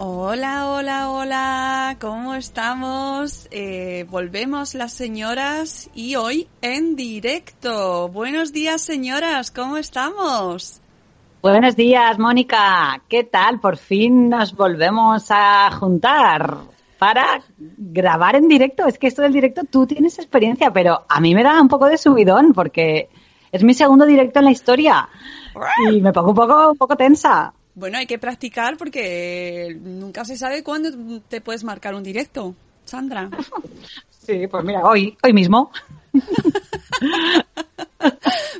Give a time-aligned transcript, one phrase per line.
[0.00, 3.48] Hola, hola, hola, ¿cómo estamos?
[3.50, 8.08] Eh, volvemos las señoras y hoy en directo.
[8.08, 10.80] Buenos días, señoras, ¿cómo estamos?
[11.42, 13.02] Buenos días, Mónica.
[13.08, 13.58] ¿Qué tal?
[13.58, 16.58] Por fin nos volvemos a juntar
[17.00, 18.86] para grabar en directo.
[18.86, 21.86] Es que esto del directo tú tienes experiencia, pero a mí me da un poco
[21.86, 23.08] de subidón porque
[23.50, 25.08] es mi segundo directo en la historia
[25.90, 27.52] y me pongo un poco, un poco tensa.
[27.78, 32.54] Bueno, hay que practicar porque nunca se sabe cuándo te puedes marcar un directo,
[32.84, 33.30] Sandra.
[34.10, 35.70] Sí, pues mira, hoy, hoy mismo.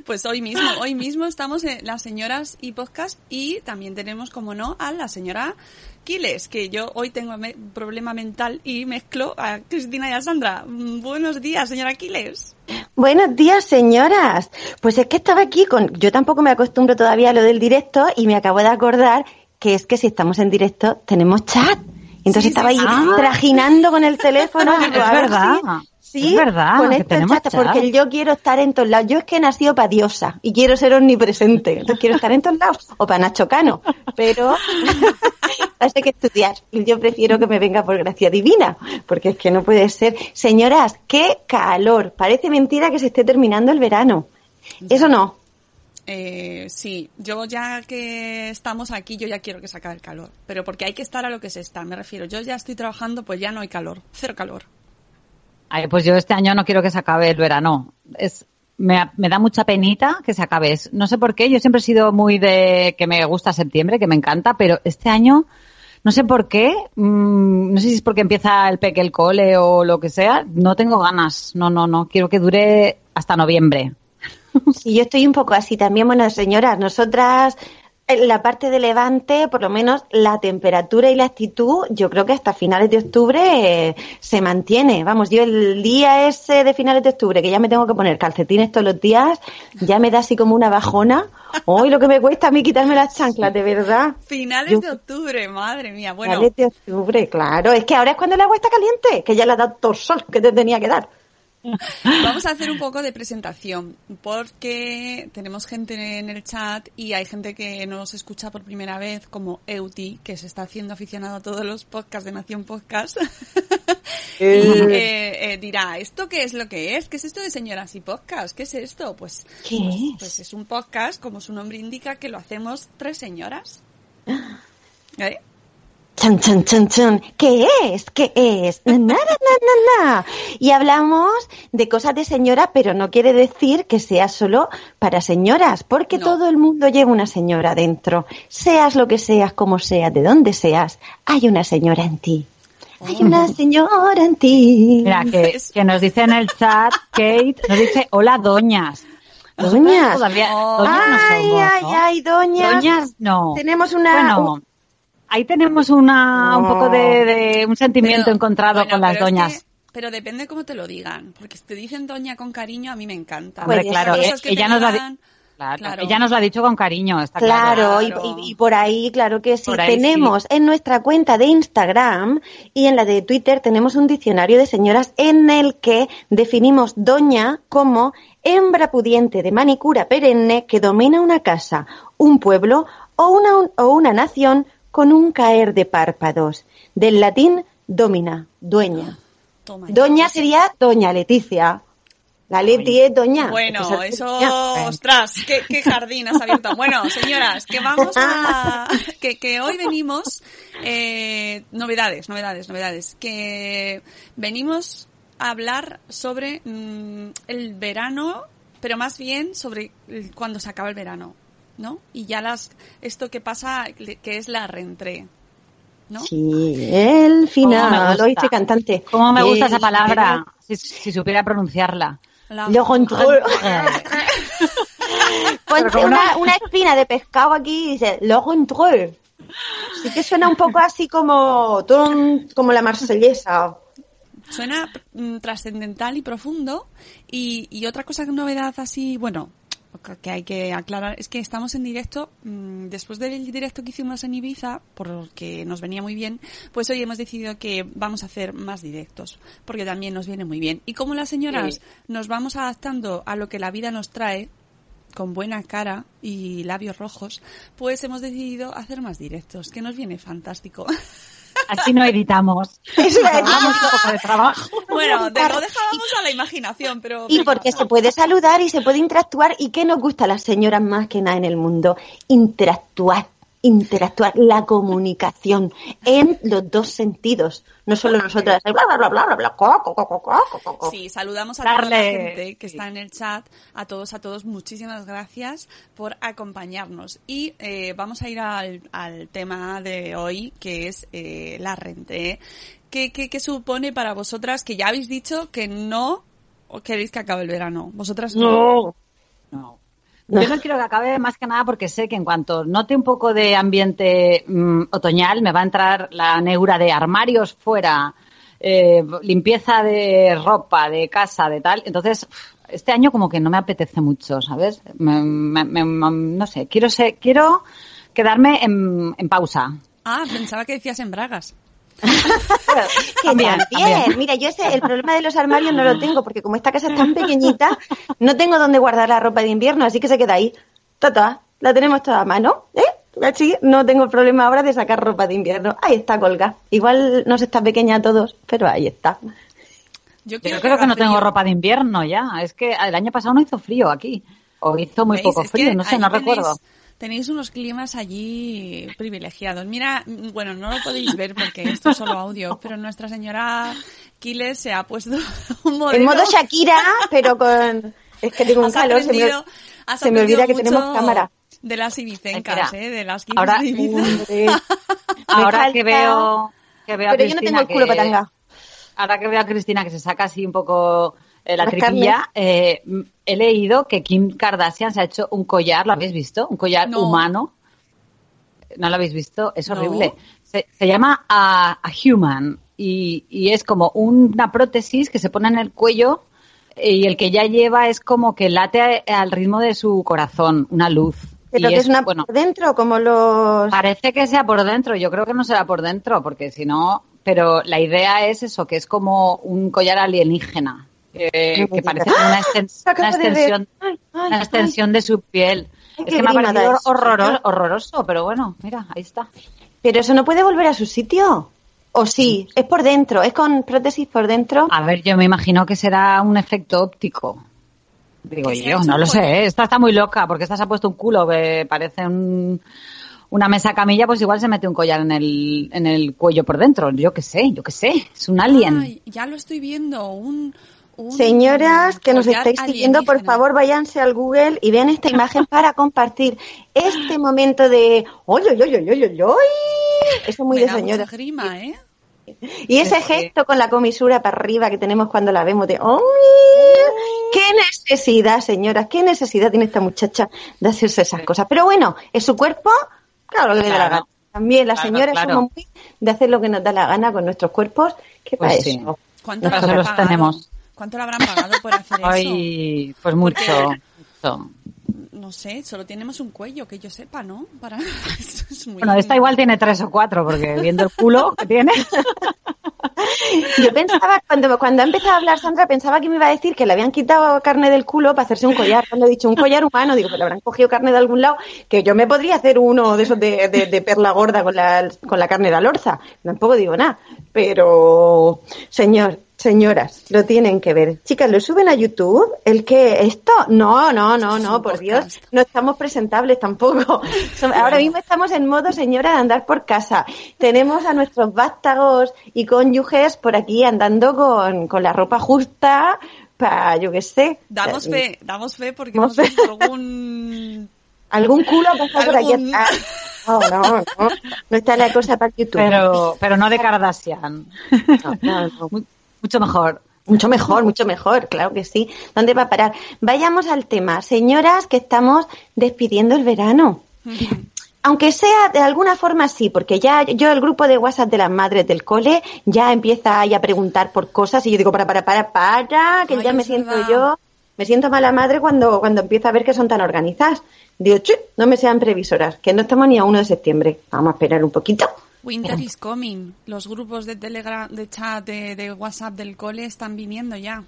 [0.05, 4.55] Pues hoy mismo, hoy mismo estamos en las señoras y podcast y también tenemos, como
[4.55, 5.55] no, a la señora
[6.13, 10.65] Quiles, que yo hoy tengo me- problema mental y mezclo a Cristina y a Sandra.
[10.67, 12.57] Mm, Buenos días, señora Quiles.
[12.97, 14.51] Buenos días, señoras.
[14.81, 15.93] Pues es que estaba aquí con.
[15.99, 19.27] Yo tampoco me acostumbro todavía a lo del directo y me acabo de acordar
[19.59, 21.79] que es que si estamos en directo tenemos chat.
[22.25, 23.11] Entonces Sí, estaba sí, ahí sí.
[23.15, 24.73] trajinando con el teléfono.
[24.79, 25.57] Ah, es verdad.
[25.57, 29.09] si- Sí, Es verdad, con esto porque yo quiero estar en todos lados.
[29.11, 31.73] Yo es que he nacido para diosa y quiero ser omnipresente.
[31.73, 32.89] Entonces quiero estar en todos lados.
[32.97, 33.83] O para Nacho Cano.
[34.17, 34.57] Pero
[35.79, 36.57] hay que estudiar.
[36.71, 38.79] Y yo prefiero que me venga por gracia divina.
[39.05, 40.17] Porque es que no puede ser.
[40.33, 42.15] Señoras, qué calor.
[42.17, 44.29] Parece mentira que se esté terminando el verano.
[44.89, 45.37] Eso no.
[46.07, 50.31] Eh, sí, yo ya que estamos aquí, yo ya quiero que se acabe el calor.
[50.47, 52.25] Pero porque hay que estar a lo que se está, me refiero.
[52.25, 54.01] Yo ya estoy trabajando, pues ya no hay calor.
[54.13, 54.65] Cero calor.
[55.69, 57.93] Ay, pues yo este año no quiero que se acabe el verano.
[58.17, 58.47] Es,
[58.77, 60.79] me, me da mucha penita que se acabe.
[60.93, 64.07] No sé por qué, yo siempre he sido muy de que me gusta septiembre, que
[64.07, 65.47] me encanta, pero este año
[66.05, 69.57] no sé por qué, mm, no sé si es porque empieza el peque el cole
[69.57, 71.53] o lo que sea, no tengo ganas.
[71.55, 73.95] No, no, no, quiero que dure hasta noviembre.
[74.75, 76.07] Sí, yo estoy un poco así también.
[76.07, 77.57] Bueno, señoras, nosotras
[78.09, 82.25] en la parte de Levante, por lo menos la temperatura y la actitud, yo creo
[82.25, 85.05] que hasta finales de octubre eh, se mantiene.
[85.05, 88.17] Vamos, yo el día ese de finales de octubre, que ya me tengo que poner
[88.19, 89.39] calcetines todos los días,
[89.81, 91.27] ya me da así como una bajona.
[91.67, 94.15] Hoy lo que me cuesta a mí quitarme las chanclas, de verdad.
[94.25, 96.15] Finales Yo- de octubre, madre mía.
[96.15, 97.73] Bueno, Finales de octubre, claro.
[97.73, 99.93] Es que ahora es cuando el agua está caliente, que ya le ha dado todo
[99.93, 101.09] el sol que te tenía que dar.
[102.05, 107.25] Vamos a hacer un poco de presentación porque tenemos gente en el chat y hay
[107.25, 111.41] gente que nos escucha por primera vez como Euti, que se está haciendo aficionado a
[111.41, 113.19] todos los podcasts de Nación Podcast.
[114.41, 117.09] y eh, eh, dirá, ¿esto qué es lo que es?
[117.09, 118.57] ¿Qué es esto de señoras y podcast?
[118.57, 119.17] ¿Qué es esto?
[119.17, 120.19] Pues, ¿Qué pues, es?
[120.19, 123.83] pues es un podcast, como su nombre indica, que lo hacemos tres señoras.
[125.19, 125.39] ¿Eh?
[126.21, 127.23] Chan, chan, chan, chan.
[127.37, 128.07] ¿Qué es?
[128.11, 128.83] ¿Qué es?
[128.87, 130.27] Na, na, na, na, na.
[130.59, 131.31] Y hablamos
[131.71, 134.69] de cosas de señora, pero no quiere decir que sea solo
[134.99, 136.25] para señoras, porque No.
[136.27, 138.27] todo el mundo lleva una señora dentro.
[138.49, 142.47] Seas lo que seas, como seas, de donde seas, hay una señora en ti.
[143.07, 145.03] Hay una señora en ti.
[145.05, 149.05] Mira, que, Es- que nos dice en el chat, Kate, nos dice, hola, doñas.
[149.57, 150.15] Doñas.
[150.15, 150.79] Todavía, Oh.
[150.79, 151.89] doñas no ay, somos, ay, ¿no?
[151.95, 152.73] ay, doña.
[152.75, 153.53] Doñas no.
[153.57, 154.13] Tenemos una...
[154.35, 154.65] Bueno, un-
[155.29, 159.21] ahí tenemos una, un poco de, de un sentimiento Pero- encontrado bueno, con las es
[159.21, 159.59] doñas.
[159.63, 161.33] que- Pero depende cómo te lo digan.
[161.39, 163.63] Porque si te dicen doña con cariño, a mí me encanta.
[163.63, 165.19] Hombre, Pues claro, eh, que ella nos lo ha di- digan-
[165.57, 166.03] Claro, Claro.
[166.05, 167.99] ella nos lo ha dicho con cariño, está claro.
[167.99, 168.37] Claro, y- Claro.
[168.39, 169.73] Y, y por ahí, claro que sí.
[169.75, 172.41] Tenemos en nuestra cuenta de Instagram
[172.75, 177.59] y en la de Twitter tenemos un diccionario de señoras en el que definimos doña
[177.69, 178.13] como
[178.45, 181.89] hembra pudiente de manicura perenne que domina una casa,
[182.19, 182.87] un pueblo
[183.17, 186.65] o una, o una nación con un caer de párpados.
[186.95, 189.19] Del latín domina, dueña.
[189.65, 189.95] Toma ya.
[189.95, 191.83] Doña sería doña Leticia.
[192.49, 193.49] La Leti es doña.
[193.49, 194.89] Bueno, eso, doña.
[194.89, 196.75] ostras, qué, qué jardín has abierto.
[196.77, 198.89] Bueno, señoras, que vamos a,
[199.21, 200.43] que, que hoy venimos,
[200.83, 204.01] eh, novedades, novedades, novedades, que
[204.37, 205.09] venimos
[205.39, 208.45] a hablar sobre mm, el verano,
[208.81, 211.35] pero más bien sobre el- cuando se acaba el verano,
[211.79, 211.99] ¿no?
[212.13, 212.71] Y ya las,
[213.01, 215.27] esto que pasa, que es la reentré,
[216.09, 216.21] ¿no?
[216.21, 219.05] Sí, el ¿Cómo me final, lo dice cantante.
[219.11, 220.45] ¿Cómo me gusta El esa palabra?
[220.61, 222.19] Si, si supiera pronunciarla.
[222.49, 222.69] La-.
[225.67, 229.19] Ponte una, una espina de pescado aquí y dice, le rentré.
[230.03, 231.85] Sí que suena un poco así como,
[232.55, 233.77] como la marsellesa.
[234.51, 236.89] Suena mm, trascendental y profundo.
[237.31, 239.51] Y, y otra cosa, novedad así, bueno,
[240.21, 244.25] que hay que aclarar, es que estamos en directo, mm, después del directo que hicimos
[244.25, 246.41] en Ibiza, porque nos venía muy bien,
[246.73, 250.61] pues hoy hemos decidido que vamos a hacer más directos, porque también nos viene muy
[250.61, 250.83] bien.
[250.87, 251.81] Y como las señoras Sí.
[252.09, 254.49] nos vamos adaptando a lo que la vida nos trae,
[255.15, 257.41] con buena cara y labios rojos,
[257.77, 260.87] pues hemos decidido hacer más directos, que nos viene fantástico.
[261.67, 262.81] Así no editamos.
[262.97, 263.25] Eso es.
[263.27, 264.71] Hagamos un poco de trabajo.
[264.89, 267.27] bueno, de- lo dejábamos a la imaginación, pero...
[267.29, 269.55] Y porque se puede saludar y se puede interactuar.
[269.59, 271.97] ¿Y qué nos gusta a las señoras más que nada en el mundo?
[272.29, 273.27] Interactuar,
[273.63, 275.73] interactuar, la comunicación
[276.05, 277.65] en los dos sentidos.
[277.87, 280.79] No solo nosotras, bla, bla, bla, bla, bla, bla, co, co, co, co, co, co,
[280.79, 280.91] co.
[280.91, 284.45] Sí, saludamos a toda la gente que está en el chat, a todos, a todos,
[284.45, 287.21] muchísimas gracias por acompañarnos.
[287.27, 292.41] Y eh, vamos a ir al, al tema de hoy, que es eh, la rente.
[292.91, 296.25] ¿Qué, qué, qué supone para vosotras que ya habéis dicho que no
[296.85, 297.91] queréis que acabe el verano?
[297.93, 298.95] Vosotras no.
[299.51, 299.79] No.
[300.29, 303.03] Yo no quiero que acabe más que nada porque sé que en cuanto note un
[303.03, 308.15] poco de ambiente mm, otoñal me va a entrar la neura de armarios fuera,
[308.61, 311.83] eh, limpieza de ropa, de casa, de tal.
[311.87, 312.29] Entonces,
[312.69, 314.83] este año como que no me apetece mucho, ¿sabes?
[314.99, 317.65] Me- no sé, quiero ser, quiero
[318.13, 319.79] quedarme en, en pausa.
[320.05, 321.55] Ah, pensaba que decías en bragas.
[322.01, 322.07] Que
[323.25, 323.69] También, también.
[323.71, 324.19] también.
[324.19, 326.89] Mira, yo ese, el problema de los armarios no lo tengo, porque como esta casa
[326.89, 327.77] es tan pequeñita,
[328.21, 330.53] no tengo dónde guardar la ropa de invierno, así que se queda ahí.
[330.99, 332.83] Tata, la tenemos toda a mano, ¿eh?
[333.23, 335.77] Así no tengo problema ahora de sacar ropa de invierno.
[335.83, 336.55] Ahí está colga.
[336.71, 339.19] Igual no se está pequeña a todos, pero ahí está.
[340.25, 342.31] Yo creo que no tengo ropa de invierno ya.
[342.43, 344.23] Es que el año pasado no hizo frío aquí.
[344.61, 345.25] O hizo muy ¿Veis?
[345.25, 346.59] poco Es que frío, no sé, no tenéis- recuerdo.
[346.99, 349.65] Tenéis unos climas allí privilegiados.
[349.67, 353.73] Mira, bueno, no lo podéis ver porque esto es solo audio, pero nuestra señora
[354.19, 355.11] Quiles se ha puesto
[355.63, 355.99] un modelo.
[355.99, 357.95] En modo Shakira, pero con...
[358.21, 359.31] Es que tengo un calor, se me,
[359.97, 361.31] se me olvida que tenemos cámara.
[361.63, 362.91] De las ibicencas, mira, ¿eh?
[362.91, 363.73] De las Quiles ahora- de.
[363.73, 364.47] Hombre.
[365.29, 366.53] Ahora falta- que veo
[366.87, 368.33] que veo a Pero yo no Cristina tengo el culo que- patanga.
[368.97, 371.15] Ahora que veo a Cristina que se saca así un poco
[371.57, 372.83] la Las tripilla, eh,
[373.25, 376.47] he leído que Kim Kardashian se ha hecho un collar, ¿lo habéis visto?
[376.49, 377.01] Un collar No.
[377.09, 377.53] humano.
[378.77, 379.53] ¿No lo habéis visto?
[379.57, 379.77] Es No.
[379.77, 380.15] horrible.
[380.43, 385.49] Se, se llama a, a Human y, y es como una prótesis que se pone
[385.49, 386.23] en el cuello
[386.77, 390.03] eh, y el que ya lleva es como que late a- al ritmo de su
[390.05, 391.17] corazón, una luz.
[391.51, 393.71] Pero Y que es una bueno, por dentro, como los...
[393.71, 397.03] Parece que sea por dentro, yo creo que no será por dentro, porque si no,
[397.23, 402.27] pero la idea es eso, que es como un collar alienígena, que, parece digas.
[402.27, 404.43] una, extensión, Ay, ay, una ay.
[404.43, 405.69] extensión de su piel.
[405.99, 409.29] Es que me ha parecido horroroso, horroroso, pero bueno, mira, ahí está.
[409.83, 411.51] Pero eso no puede volver a su sitio.
[411.93, 412.47] ¿O sí?
[412.55, 414.69] Es por dentro, es con prótesis por dentro.
[414.71, 417.43] A ver, yo me imagino que será un efecto óptico.
[418.23, 419.35] Digo yo, no lo sé, collar.
[419.35, 419.45] ¿eh?
[419.47, 422.61] esta está muy loca, porque esta se ha puesto un culo que parece un-
[423.31, 426.59] una mesa camilla, pues igual se mete un collar en el, en el cuello por
[426.59, 426.91] dentro.
[426.93, 428.79] Yo qué sé, yo qué sé, es un alien.
[428.79, 430.55] Ay, ya lo estoy viendo, un...
[430.99, 435.47] un Señoras que nos estáis siguiendo, por favor, váyanse al Google y vean esta imagen
[435.47, 436.37] para compartir
[436.75, 439.35] este momento de ¡Oy, oy, oy, oy, oy!
[440.27, 441.05] Eso es muy Me de señora.
[441.11, 441.79] grima, ¿eh?
[442.67, 445.67] Y ese Es que- gesto con la comisura para arriba que tenemos cuando la vemos
[445.69, 446.03] de ¡Oy!
[447.33, 448.89] ¡Qué necesidad, señoras!
[448.89, 450.29] ¿Qué necesidad tiene esta muchacha
[450.61, 451.47] de hacerse esas cosas?
[451.49, 452.71] Pero bueno, es su cuerpo,
[453.27, 454.05] claro, lo que le da la gana.
[454.33, 455.35] También las Claro, señoras claro.
[455.35, 455.67] somos muy
[456.01, 457.95] de hacer lo que nos da la gana con nuestros cuerpos.
[458.25, 458.73] ¿Qué Pues para sí.
[459.97, 460.49] tenemos.
[460.79, 462.09] ¿Cuánto le habrán pagado por hacer eso?
[462.09, 463.35] Ay, pues mucho.
[463.65, 463.83] Porque-
[464.23, 464.51] mucho.
[465.13, 467.47] No sé, solo tenemos un cuello, que yo sepa, ¿no?
[467.61, 467.77] Para...
[468.19, 468.77] Eso es muy...
[468.79, 471.73] Bueno, esta igual tiene tres o cuatro, porque viendo el culo que tiene.
[473.63, 476.55] Yo pensaba, cuando, cuando ha empezado a hablar Sandra, pensaba que me iba a decir
[476.55, 478.85] que le habían quitado carne del culo para hacerse un collar.
[478.89, 481.37] Cuando he dicho un collar humano, digo, que le habrán cogido carne de algún lado,
[481.69, 484.89] que yo me podría hacer uno de esos de, de- de perla gorda con la,
[485.09, 485.99] con la carne de alorza.
[486.23, 486.99] Tampoco digo nada.
[487.33, 491.03] Pero, señor, señoras, lo tienen que ver.
[491.05, 492.35] Chicas, ¿lo suben a YouTube?
[492.45, 493.33] ¿El que ¿Esto?
[493.49, 494.79] No, no, no, no, por.
[494.79, 495.21] Dios.
[495.31, 497.01] No estamos presentables tampoco.
[497.55, 500.05] Ahora mismo estamos en modo señora de andar por casa.
[500.37, 505.99] Tenemos a nuestros vástagos y cónyuges por aquí andando con, con la ropa justa
[506.37, 507.39] para, yo qué sé.
[507.49, 509.37] Damos fe, damos fe porque Damos hemos fe.
[509.37, 510.69] visto algún...
[511.11, 512.35] Algún culo ha pasado por aquí.
[512.35, 513.25] Atrás.
[513.27, 514.09] No, no, no.
[514.51, 515.55] No está la cosa para YouTube.
[515.55, 517.47] Pero, pero no de Kardashian.
[518.05, 518.83] No, no, no.
[519.29, 519.83] Mu- Mucho mejor.
[520.07, 521.91] Mucho mejor, mucho mejor, claro que sí.
[522.15, 522.73] ¿Dónde va a parar?
[523.03, 524.01] Vayamos al tema.
[524.01, 526.81] Señoras, que estamos despidiendo el verano.
[527.83, 531.31] Aunque sea de alguna forma sí, porque ya yo el grupo de WhatsApp de las
[531.31, 535.05] madres del cole ya empieza ahí a preguntar por cosas y yo digo, para, para,
[535.05, 537.19] para, para, que Ay, ya me siento yo,
[537.59, 540.43] me siento mala madre cuando, cuando empiezo a ver que son tan organizadas.
[540.79, 543.79] Digo, "Chu, no me sean previsoras, que no estamos ni a 1 de septiembre.
[543.91, 544.87] Vamos a esperar un poquito.
[545.23, 546.33] Winter is coming.
[546.47, 550.65] Los grupos de Telegram, de chat, de, de WhatsApp del cole están viniendo ya.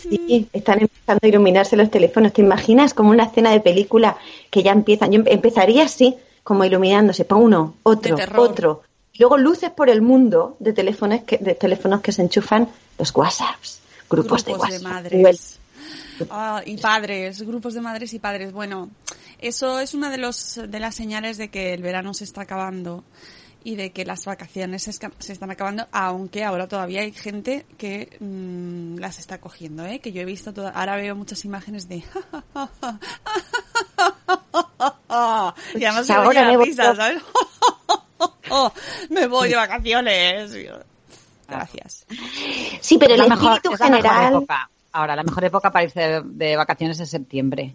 [0.00, 2.32] Sí, están empezando a iluminarse los teléfonos.
[2.32, 4.16] ¿Te imaginas como una escena de película
[4.50, 5.10] que ya empiezan?
[5.10, 8.82] Yo em- empezaría así, como iluminándose, para uno, otro, De otro.
[9.12, 13.14] Y luego luces por el mundo de teléfonos que, de teléfonos que se enchufan los
[13.14, 15.02] WhatsApps, grupos, de grupos WhatsApp.
[15.02, 15.58] de madres.
[16.30, 18.52] Ah, y padres, grupos de madres y padres.
[18.52, 18.90] Bueno,
[19.40, 23.04] eso es una de los de las señales de que el verano se está acabando
[23.64, 28.16] y de que las vacaciones se, se están acabando, aunque ahora todavía hay gente que
[28.20, 29.98] mm, las está cogiendo, ¿eh?
[30.00, 32.02] Que yo he visto, toda- ahora veo muchas imágenes de...
[35.74, 36.94] y además se Ahora me voy risa.
[36.94, 37.22] ¿sabes?
[39.10, 40.52] me voy de vacaciones.
[41.48, 42.06] Gracias.
[42.80, 44.32] Sí, pero el la mejor, espíritu es la mejor general.
[44.34, 44.70] época.
[44.92, 47.74] Ahora, la mejor época para irse de, de vacaciones es septiembre.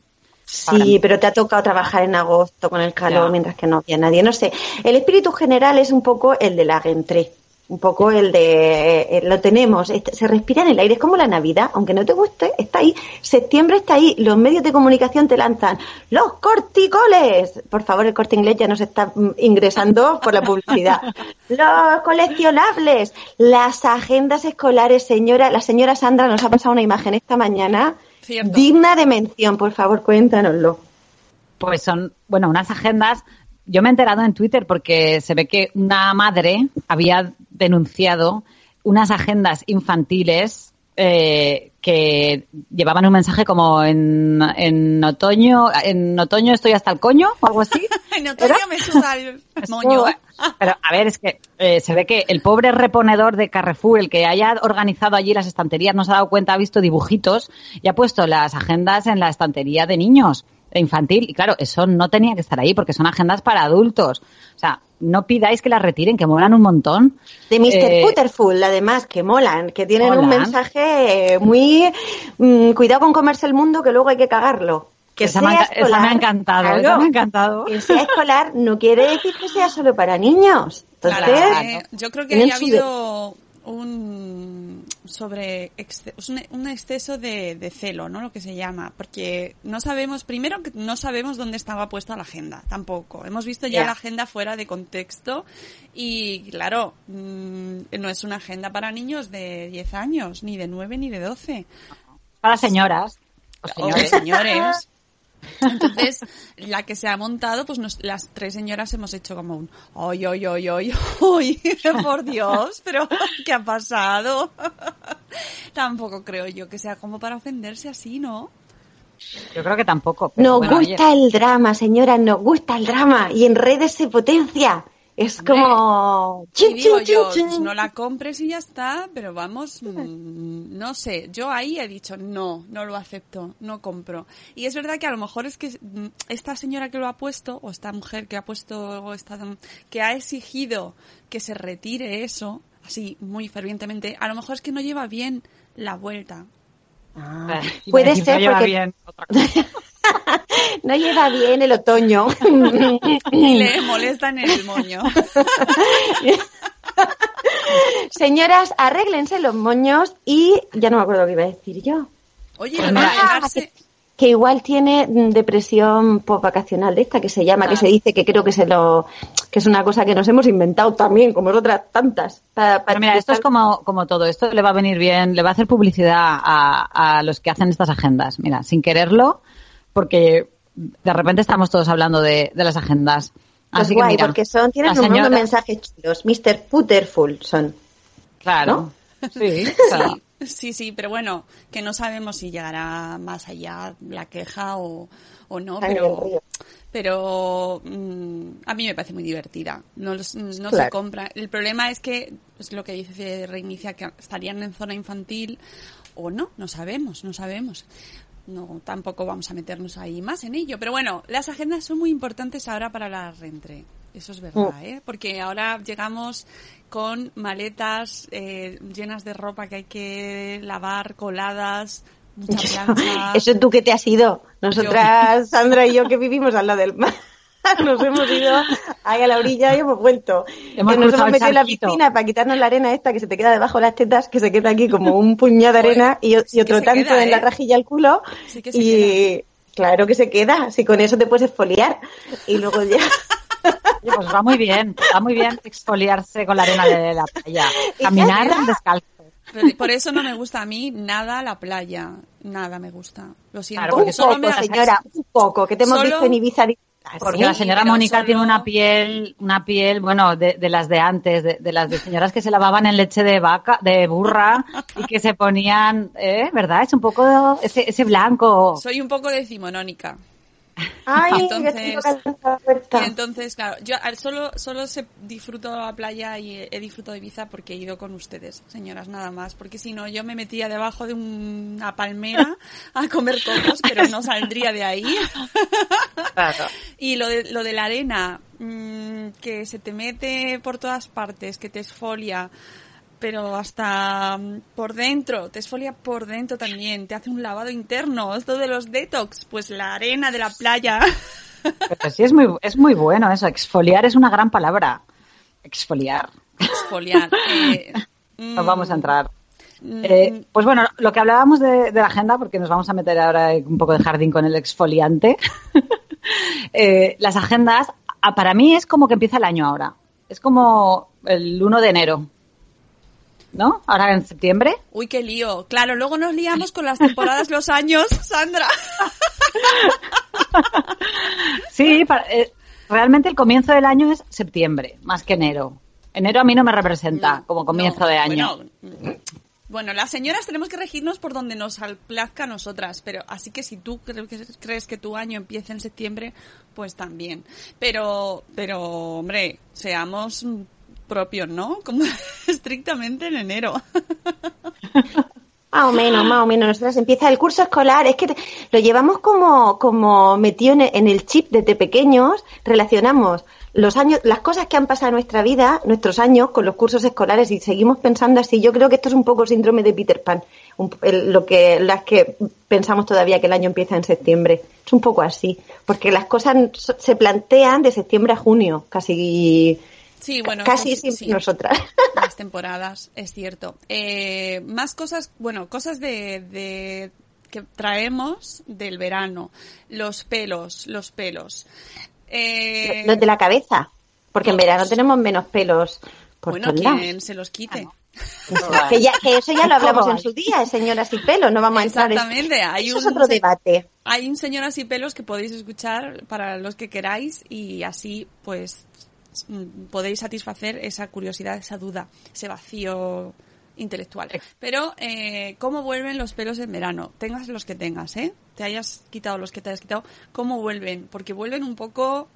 [0.54, 3.32] Sí, pero te ha tocado trabajar en agosto con el calor Ya.
[3.32, 4.22] mientras que no había nadie.
[4.22, 4.52] No sé.
[4.84, 7.32] El espíritu general es un poco el de la rentré.
[7.70, 9.02] Un poco el de.
[9.10, 9.90] eh, lo tenemos.
[9.90, 10.94] este- se respira en el aire.
[10.96, 11.72] Es como la Navidad.
[11.74, 12.94] Aunque no te guste, está ahí.
[13.22, 14.14] Septiembre está ahí.
[14.20, 15.80] Los medios de comunicación te lanzan.
[16.12, 17.64] ¡Los corticoles!
[17.70, 21.02] Por favor, el corte inglés ya nos está mm, ingresando por la publicidad.
[21.50, 23.14] Los coleccionables.
[23.38, 25.50] Las agendas escolares, señora.
[25.50, 27.96] La señora Sandra nos ha pasado una imagen esta mañana.
[28.24, 28.52] Cierto.
[28.54, 30.80] Digna de mención, por favor, cuéntanoslo.
[31.58, 33.24] Pues son, bueno, unas agendas.
[33.66, 38.44] Yo me he enterado en Twitter porque se ve que una madre había denunciado
[38.84, 46.72] unas agendas infantiles eh, que llevaban un mensaje como en, en otoño, en otoño estoy
[46.72, 47.88] hasta el coño o algo así.
[48.16, 50.06] En otoño me suda el moño.
[50.60, 54.10] Pero a ver, es que eh, se ve que el pobre reponedor de Carrefour, el
[54.10, 57.50] que haya organizado allí las estanterías, no se ha dado cuenta, ha visto dibujitos
[57.82, 60.46] y ha puesto las agendas en la estantería de niños,
[60.80, 61.26] infantil.
[61.30, 64.22] Y claro, eso no tenía que estar ahí porque son agendas para adultos.
[64.56, 67.18] O sea, no pidáis que las retiren, que molan un montón.
[67.50, 67.74] De Mr.
[67.74, 71.92] Eh, Putterful, además, que molan, que tienen un mensaje eh, muy...
[72.38, 74.90] mm, cuidado con comerse el mundo, que luego hay que cagarlo.
[75.16, 77.66] Que esa, sea me esa escolar, me ha encantado, claro, esa me ha encantado.
[77.66, 80.86] Que sea escolar no quiere decir que sea solo para niños.
[80.96, 83.36] Entonces, Claro, eh, yo creo que habido
[83.66, 85.72] un sobre
[86.52, 88.22] un, exceso de, de celo, ¿no?
[88.22, 92.24] Lo que se llama, porque no sabemos primero que no sabemos dónde estaba puesta la
[92.24, 93.26] agenda, tampoco.
[93.26, 95.46] Hemos visto ya la agenda fuera de contexto
[95.94, 100.98] y claro, mm, no es una agenda para niños de 10 años, ni de 9
[100.98, 101.66] ni de 12.
[102.42, 103.18] Para señoras.
[103.62, 104.90] o O señores.
[105.62, 106.20] Entonces,
[106.58, 110.26] la que se ha montado, pues nos- las tres señoras hemos hecho como un, ¡ay,
[110.26, 111.62] ay, ay, ay, ay!
[112.04, 113.08] Por Dios, pero
[113.46, 114.52] ¿qué ha pasado?
[115.74, 118.50] Tampoco creo yo que sea como para ofenderse así, ¿no?
[119.56, 120.30] Yo creo que tampoco.
[120.30, 120.88] pero nos bueno, oye.
[120.90, 123.32] gusta el drama, señora, nos gusta el drama.
[123.32, 124.84] Y en redes se potencia.
[125.16, 126.48] Es como...
[126.58, 127.64] Y digo yo, chin, chin.
[127.64, 132.18] no la compres y ya está, pero vamos, mm, no sé, yo ahí he dicho,
[132.18, 134.26] no, no lo acepto, no compro.
[134.56, 137.18] Y es verdad que a lo mejor es que mm, esta señora que lo ha
[137.18, 139.38] puesto, o esta mujer que ha puesto, o esta,
[139.92, 140.96] que ha exigido
[141.30, 145.44] que se retire eso, así, muy fervientemente, a lo mejor es que no lleva bien
[145.76, 146.48] la vuelta.
[147.16, 149.68] Ah, puede ser no lleva porque bien otra cosa.
[150.84, 152.28] no lleva bien el otoño.
[153.32, 155.02] Y le molesta en el moño.
[158.12, 162.08] Señoras, arréglense los moños y ya no me acuerdo lo que iba a decir yo.
[162.58, 163.72] Oye, Pues lo de mira, arreglarse-
[164.16, 168.44] Que igual tiene depresión postvacacional de esta que se llama, que se dice que creo
[168.44, 169.08] que se lo
[169.50, 172.42] que es una cosa que nos hemos inventado también, como otras tantas.
[172.54, 174.26] Pero mira, esto es como, como todo.
[174.26, 177.50] Esto le va a venir bien, le va a hacer publicidad a, a los que
[177.50, 178.40] hacen estas agendas.
[178.40, 179.42] Mira, sin quererlo,
[179.94, 183.32] porque de repente estamos todos hablando de, de las agendas.
[183.72, 186.26] Pues Así guay, que mira, porque son, tienen un montón de mensajes chulos.
[186.26, 186.62] Mr.
[186.70, 187.76] Putterful son.
[188.40, 188.92] Claro.
[189.34, 190.20] Sí, claro.
[190.46, 195.08] Sí, sí, pero bueno, que no sabemos si llegará más allá la queja o,
[195.48, 196.42] o no, pero,
[196.92, 199.82] pero mm, a mí me parece muy divertida.
[199.96, 201.30] No, los- no se compra.
[201.34, 205.58] El problema es que, es lo que dice Reinicia, que estarían en zona infantil
[206.16, 207.86] o no, no sabemos, no sabemos.
[208.46, 210.78] No, tampoco vamos a meternos ahí más en ello.
[210.80, 213.86] Pero bueno, las agendas son muy importantes ahora para la reentré.
[214.14, 214.84] Eso es verdad, Mm.
[214.86, 215.02] ¿eh?
[215.04, 216.46] Porque ahora llegamos
[216.90, 222.04] con maletas eh, llenas de ropa que hay que lavar, coladas,
[222.36, 223.32] mucha plancha.
[223.34, 224.44] Eso tú que te has ido.
[224.62, 227.14] Nosotras, Sandra y yo que vivimos al lado del mar.
[227.84, 228.62] Nos hemos ido
[229.04, 230.46] ahí a la orilla y hemos vuelto.
[230.76, 233.38] Hemos nos hemos metido en la piscina para quitarnos la arena esta que se te
[233.38, 236.36] queda debajo de las tetas, que se queda aquí como un puñado de arena y,
[236.36, 237.42] y sí que otro tanto queda, en la ¿eh?
[237.42, 238.22] rajilla al culo.
[238.48, 239.44] Sí que se y
[239.74, 240.72] claro que se queda.
[240.72, 242.00] Si con eso te puedes exfoliar.
[242.48, 242.98] Y luego ya.
[244.04, 247.66] Pues va muy bien, va muy bien exfoliarse con la arena de la playa.
[247.98, 249.06] Y Caminar descalzo.
[249.54, 252.12] Pero por eso no me gusta a mí nada la playa.
[252.42, 253.28] Nada me gusta.
[253.54, 253.82] Lo siento.
[253.84, 256.34] Claro, un porque solo poco, me señora, un poco, que te hemos Solo- visto en
[256.34, 256.68] Ibiza.
[257.06, 257.44] Ah, Porque ¿sí?
[257.44, 261.44] la señora Mónica solo- tiene una piel, una piel, bueno, de, de las de antes,
[261.44, 264.64] de, de las de señoras que se lavaban en leche de vaca, de burra
[264.96, 266.50] y que se ponían, ¿eh?
[266.54, 266.84] ¿Verdad?
[266.84, 268.78] Es un poco ese, ese blanco.
[268.82, 270.18] Soy un poco decimonónica.
[271.06, 271.98] Ay, Entonces-.
[272.92, 277.48] Y entonces, claro, yo solo, solo se disfruto la playa y he, disfrutado de Ibiza
[277.48, 279.56] porque he ido con ustedes, señoras, nada más.
[279.56, 282.58] Porque si no, yo me metía debajo de una palmera
[282.94, 285.16] a comer cocos, pero no saldría de ahí.
[286.34, 286.66] Claro.
[286.98, 291.58] Y lo de, lo de la arena, mm, que se te mete por todas partes,
[291.58, 292.50] que te esfolia,
[293.24, 298.36] pero hasta mm, por dentro, te esfolia por dentro también, te hace un lavado interno,
[298.36, 301.00] esto de los detox, pues la arena de la playa.
[301.64, 303.48] Pero sí es muy, es muy bueno eso.
[303.48, 305.04] Exfoliar es una gran palabra.
[305.64, 306.32] Exfoliar.
[306.60, 307.30] Esfoliar.
[307.50, 307.94] eh,
[308.38, 309.32] Nos vamos a mm, entrar.
[309.80, 312.94] mm, Eh, pues bueno, lo que hablábamos de, de la agenda, porque nos vamos a
[312.94, 315.38] meter ahora un poco de jardín con el exfoliante.
[316.72, 319.94] Eh, las agendas, ah, para mí es como que empieza el año ahora.
[320.30, 322.28] Es como el 1 de enero.
[323.54, 323.82] ¿No?
[323.86, 324.76] Ahora en septiembre.
[324.92, 325.68] Uy, qué lío.
[325.68, 328.68] Claro, luego nos liamos con las temporadas, los años, Sandra.
[331.72, 332.52] Sí, pa- eh,
[332.90, 335.78] realmente el comienzo del año es septiembre, más que enero.
[336.14, 338.58] Enero a mí no me representa como comienzo No, de año.
[338.82, 339.18] Bueno,
[339.70, 343.64] bueno, las señoras tenemos que regirnos por donde nos plazca a nosotras, pero así que
[343.64, 344.00] si tú
[344.60, 346.34] crees que tu año empieza en septiembre,
[346.76, 347.44] pues también.
[347.80, 350.46] Pero, pero, hombre, seamos
[351.14, 351.80] propios, ¿no?
[351.86, 352.04] Como
[352.48, 353.74] estrictamente en enero.
[355.72, 356.68] Más o menos, más o menos.
[356.68, 358.06] Nosotras empieza el curso escolar.
[358.08, 358.36] Es que te-
[358.72, 362.44] lo llevamos como, como metido en el, chip desde pequeños.
[362.64, 366.76] Relacionamos los años, las cosas que han pasado en nuestra vida, nuestros años, con los
[366.76, 368.62] cursos escolares y seguimos pensando así.
[368.62, 370.44] Yo creo que esto es un poco síndrome de Peter Pan.
[370.78, 372.36] Un- el- lo que, las que
[372.68, 374.62] pensamos todavía que el año empieza en septiembre.
[374.86, 375.58] Es un poco así.
[375.88, 376.56] Porque las cosas
[377.00, 378.86] se plantean de septiembre a junio.
[378.90, 379.80] Casi,
[380.24, 381.28] Sí, bueno, casi siempre sí.
[381.28, 381.78] nosotras.
[382.16, 383.78] las temporadas, es cierto.
[383.90, 387.12] Eh, más cosas, bueno, cosas de, de
[387.52, 389.52] que traemos del verano.
[389.90, 391.68] Los pelos, los pelos.
[392.28, 393.92] Eh, Los de la cabeza.
[394.32, 396.00] Porque en verano tenemos menos pelos
[396.40, 397.88] por bueno, quien se los quite.
[398.90, 401.62] Que, ya, que eso ya lo hablamos ¿Cómo en su día, señoras y pelos, no
[401.64, 403.90] vamos a entrar en Exactamente, hay Eso es un otro se- debate.
[404.04, 408.86] Hay un señoras y pelos que podéis escuchar para los que queráis y así pues
[409.92, 413.34] podéis satisfacer esa curiosidad, esa duda, ese vacío
[413.78, 414.30] intelectual.
[414.60, 417.12] Pero, eh, ¿cómo vuelven los pelos en verano?
[417.18, 418.34] Tengas los que tengas, ¿eh?
[418.56, 421.08] Te hayas quitado los que te hayas quitado, ¿cómo vuelven?
[421.10, 422.28] Porque vuelven un poco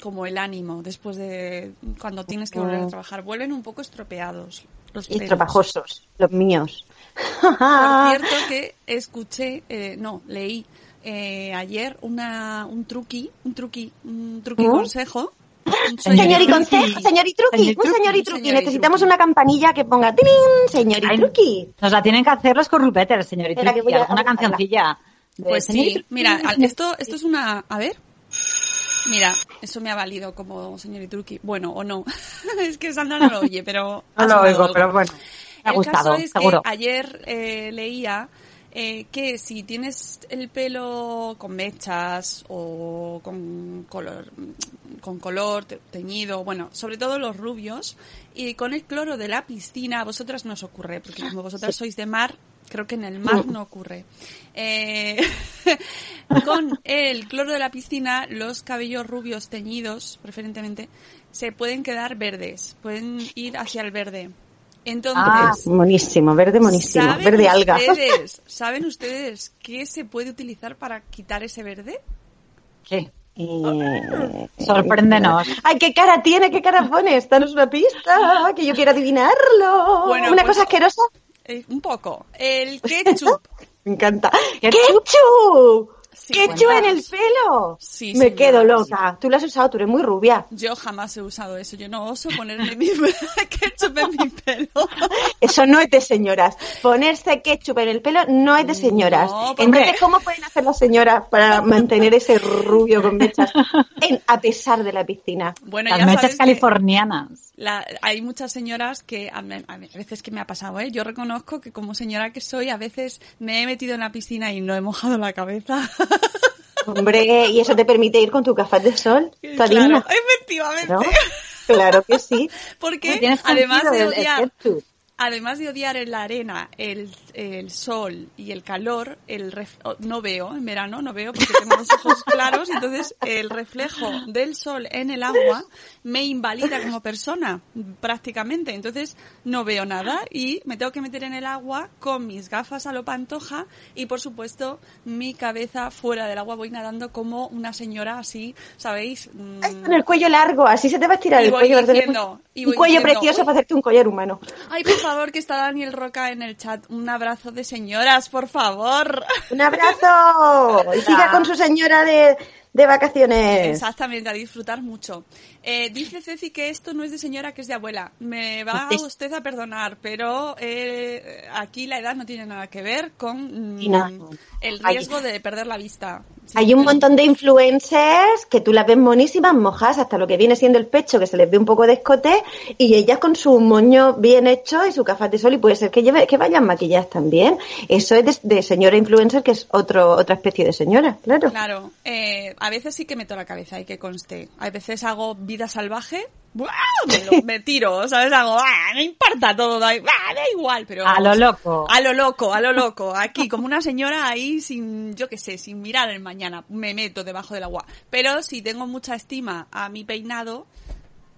[0.00, 3.22] como el ánimo después de cuando tienes que volver a trabajar.
[3.22, 5.22] Vuelven un poco estropeados los Y pelos.
[5.24, 6.86] estropajosos, los míos.
[7.40, 10.64] Por cierto que escuché, eh, no, leí
[11.04, 14.70] eh, ayer una, un truqui, un truqui, un truqui ¿Mm?
[14.70, 15.32] consejo.
[15.98, 16.52] Señor y Truqui.
[16.52, 18.24] consejo, señor y truqui, Señor y un señor y truqui.
[18.24, 18.40] truqui.
[18.42, 19.08] Señor y Necesitamos truqui.
[19.08, 20.32] una campanilla que ponga ¡tirín!
[20.70, 21.68] señor y truqui.
[21.80, 24.98] Nos la tienen que hacer los corrupetes, que voy a- Alguna cancioncilla.
[25.36, 27.96] de Pues señor y sí, truqui, mira, señor y esto, esto es una, a ver,
[29.10, 31.38] Mira, eso me ha valido como señor Truqui.
[31.42, 32.04] Bueno, o no.
[32.60, 34.02] es que Sandra no lo oye, pero...
[34.16, 34.72] No lo oigo, algo.
[34.72, 35.12] pero bueno.
[35.12, 36.62] Me ha El gustado, caso es seguro.
[36.62, 38.28] que ayer eh, leía
[38.74, 44.30] eh, que si tienes el pelo con mechas o con color,
[45.00, 47.96] con color te- teñido, bueno, sobre todo los rubios,
[48.34, 51.74] y con el cloro de la piscina, a vosotras no os ocurre, porque como vosotras
[51.76, 52.36] sois de mar,
[52.68, 54.04] creo que en el mar no ocurre.
[54.54, 55.16] Eh,
[56.44, 60.88] con el cloro de la piscina, los cabellos rubios teñidos, preferentemente,
[61.30, 64.30] se pueden quedar verdes, pueden ir hacia el verde.
[64.84, 67.76] Entonces, Ah, buenísimo, verde buenísimo, ¿Saben verde alga.
[67.76, 72.00] Ustedes, ¿Saben ustedes qué se puede utilizar para quitar ese verde?
[72.82, 73.10] ¿Qué?
[73.36, 75.48] Eh, Sorpréndenos.
[75.62, 77.28] Ay, qué cara tiene, qué cara pones.
[77.28, 80.04] Danos una pista, que yo quiero adivinarlo.
[80.06, 81.02] Bueno, una pues- cosa asquerosa.
[81.46, 82.26] Eh, un poco.
[82.32, 83.40] El ketchup.
[83.84, 84.30] Me encanta.
[84.60, 85.90] ¿Ketchup?
[86.14, 86.24] ¡Ketchup!
[86.26, 86.88] Sí, ¡Ketchup cuenta.
[86.90, 87.76] en el pelo!
[87.80, 88.66] Sí, Me señora, quedo sí.
[88.66, 89.18] loca.
[89.20, 90.46] Tú lo has usado, tú eres muy rubia.
[90.50, 91.76] Yo jamás he usado eso.
[91.76, 92.88] Yo no oso ponerme mi
[93.50, 94.88] ketchup en mi pelo.
[95.40, 96.56] Eso no es de señoras.
[96.82, 99.30] Ponerse ketchup en el pelo no es de señoras.
[99.30, 103.50] No, porque- Entonces, ¿cómo pueden hacer las señoras para mantener ese rubio con mechas
[104.00, 105.54] en- a pesar de la piscina?
[105.62, 107.52] Bueno, Las ya mechas sabes que californianas.
[107.56, 109.42] La- hay muchas señoras que a,
[109.94, 110.90] veces que me ha pasado, ¿eh?
[110.90, 114.52] Yo reconozco que como señora que soy, a veces me he metido en la piscina
[114.52, 115.88] y no he mojado la cabeza.
[116.86, 119.30] Hombre, ¿y eso te permite ir con tu café de sol?
[119.40, 120.04] ¿Está claro,
[120.36, 120.92] efectivamente.
[120.92, 121.00] ¿No?
[121.66, 122.50] Claro que sí.
[122.78, 124.82] Porque además de el- el.
[125.16, 129.94] Además de odiar en la arena, el, el sol y el calor, el ref- oh,
[130.00, 134.56] no veo en verano, no veo porque tengo los ojos claros, entonces el reflejo del
[134.56, 135.64] sol en el agua
[136.02, 137.60] me invalida como persona
[138.00, 142.48] prácticamente, entonces no veo nada y me tengo que meter en el agua con mis
[142.48, 147.46] gafas a lo pantoja y por supuesto mi cabeza fuera del agua voy nadando como
[147.48, 149.30] una señora así, ¿sabéis?
[149.32, 151.86] Mm, Con el cuello largo, así se te va a estirar Y el voy cuello.
[151.86, 153.46] diciendo, y un voy cuello diciendo, precioso "Uy".
[153.46, 154.40] para hacerte un collar humano.
[154.70, 156.84] Ay, por favor, que está Daniel Roca en el chat.
[156.88, 159.24] Un abrazo de señoras, por favor.
[159.50, 160.84] ¡Un abrazo!
[160.96, 162.36] Y siga con su señora de,
[162.74, 163.68] de vacaciones.
[163.68, 165.24] Exactamente, a disfrutar mucho.
[165.62, 168.10] Eh, dice Ceci que esto no es de señora, que es de abuela.
[168.18, 172.82] Me va Es- usted a perdonar, pero eh, aquí la edad no tiene nada que
[172.82, 173.80] ver con mm,
[174.60, 176.22] el Hay- riesgo de perder la vista.
[176.46, 180.26] Sí, Hay un pero- montón de influencers que tú las ves monísimas, mojas hasta lo
[180.26, 182.42] que viene siendo el pecho, que se les ve un poco de escote,
[182.76, 185.90] y ellas con su moño bien hecho y su gafas de sol, y puede ser
[185.90, 187.56] que, lleve, que vayan maquilladas también.
[187.88, 191.50] Eso es de, de señora influencer, que es otro, otra especie de señora, claro.
[191.50, 194.48] Claro, eh, a veces sí que meto la cabeza, hay que conste.
[194.58, 196.70] A veces hago vida salvaje, ¡buah!
[197.06, 198.32] me, lo- me tiro, ¿sabes?
[198.32, 198.92] Hago, ¡ah!
[198.94, 200.34] no importa todo, da, ¡ah!
[200.34, 201.06] da igual, pero...
[201.06, 201.86] A lo loco.
[201.90, 203.14] A lo loco, a lo loco.
[203.14, 207.22] Aquí, como una señora ahí sin, yo qué sé, sin mirar el mañana, me meto
[207.22, 207.84] debajo del agua.
[208.08, 210.66] Pero si tengo mucha estima a mi peinado,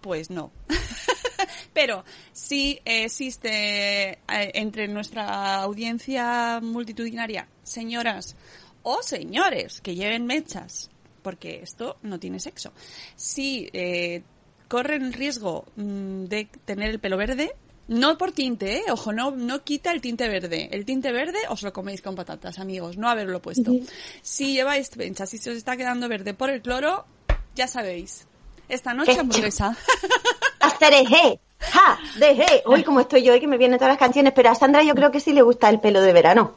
[0.01, 0.53] pues no.
[1.73, 8.37] Pero si existe eh, entre nuestra audiencia multitudinaria señoras
[8.83, 10.91] o señores que lleven mechas,
[11.27, 12.71] porque esto no tiene sexo,
[13.17, 14.23] si eh,
[14.69, 17.53] corren el riesgo mm, de tener el pelo verde,
[17.89, 18.83] no por tinte, ¿eh?
[18.93, 20.69] ojo, no, no quita el tinte verde.
[20.71, 23.73] El tinte verde os lo coméis con patatas, amigos, no haberlo puesto.
[24.23, 27.07] Si lleváis mechas y se os está quedando verde por el cloro,
[27.57, 28.29] ya sabéis.
[28.69, 29.77] Esta noche hamburguesa.
[30.61, 32.63] Astereje, ja, deje.
[32.67, 34.95] Uy, como estoy yo hoy que me vienen todas las canciones, pero a Sandra yo
[34.95, 36.55] creo que sí le gusta el pelo de verano.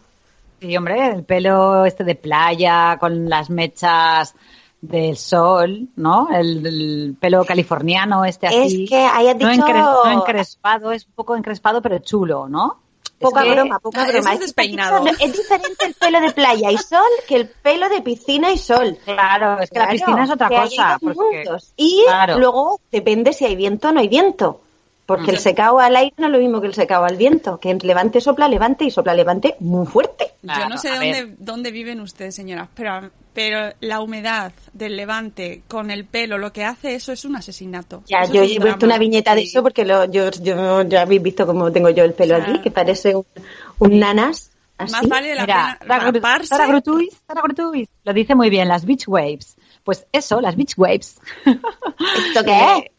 [0.62, 4.36] Sí, hombre, el pelo este de playa con las mechas
[4.82, 6.30] del sol, ¿no?
[6.32, 8.84] El, el pelo californiano este así.
[8.86, 12.80] Es que hayas no, dicho- encre- no encrespado, es un poco encrespado pero chulo, ¿no?
[13.20, 14.34] Poca Es que- broma, poca broma.
[14.34, 15.06] es despeinado.
[15.20, 18.98] Es diferente el pelo de playa y sol que el pelo de piscina y sol.
[19.04, 20.98] Claro, es que la piscina es otra cosa.
[21.02, 21.44] porque-.
[21.76, 22.40] Y Claro.
[22.40, 24.62] luego depende si hay viento o no hay viento.
[25.10, 27.60] Porque el secado al aire no es lo mismo que el secado al viento.
[27.60, 30.34] Que en levante sopla levante y sopla levante muy fuerte.
[30.44, 35.90] Yo no sé dónde, dónde viven ustedes, señoras, pero, pero la humedad del levante con
[35.90, 38.04] el pelo, lo que hace eso es un asesinato.
[38.06, 41.24] Ya, Eso yo he puesto una viñeta de eso porque lo, yo, yo ya habéis
[41.24, 43.26] visto cómo tengo yo el pelo O sea, aquí, que parece un,
[43.80, 44.52] un nanas.
[44.78, 44.94] Así.
[44.94, 46.56] Más vale la Mira, pena raparse.
[48.04, 49.58] Lo dice muy bien, las beach waves.
[49.84, 51.20] Pues eso, las beach waves.
[51.46, 52.99] ¿Esto qué es?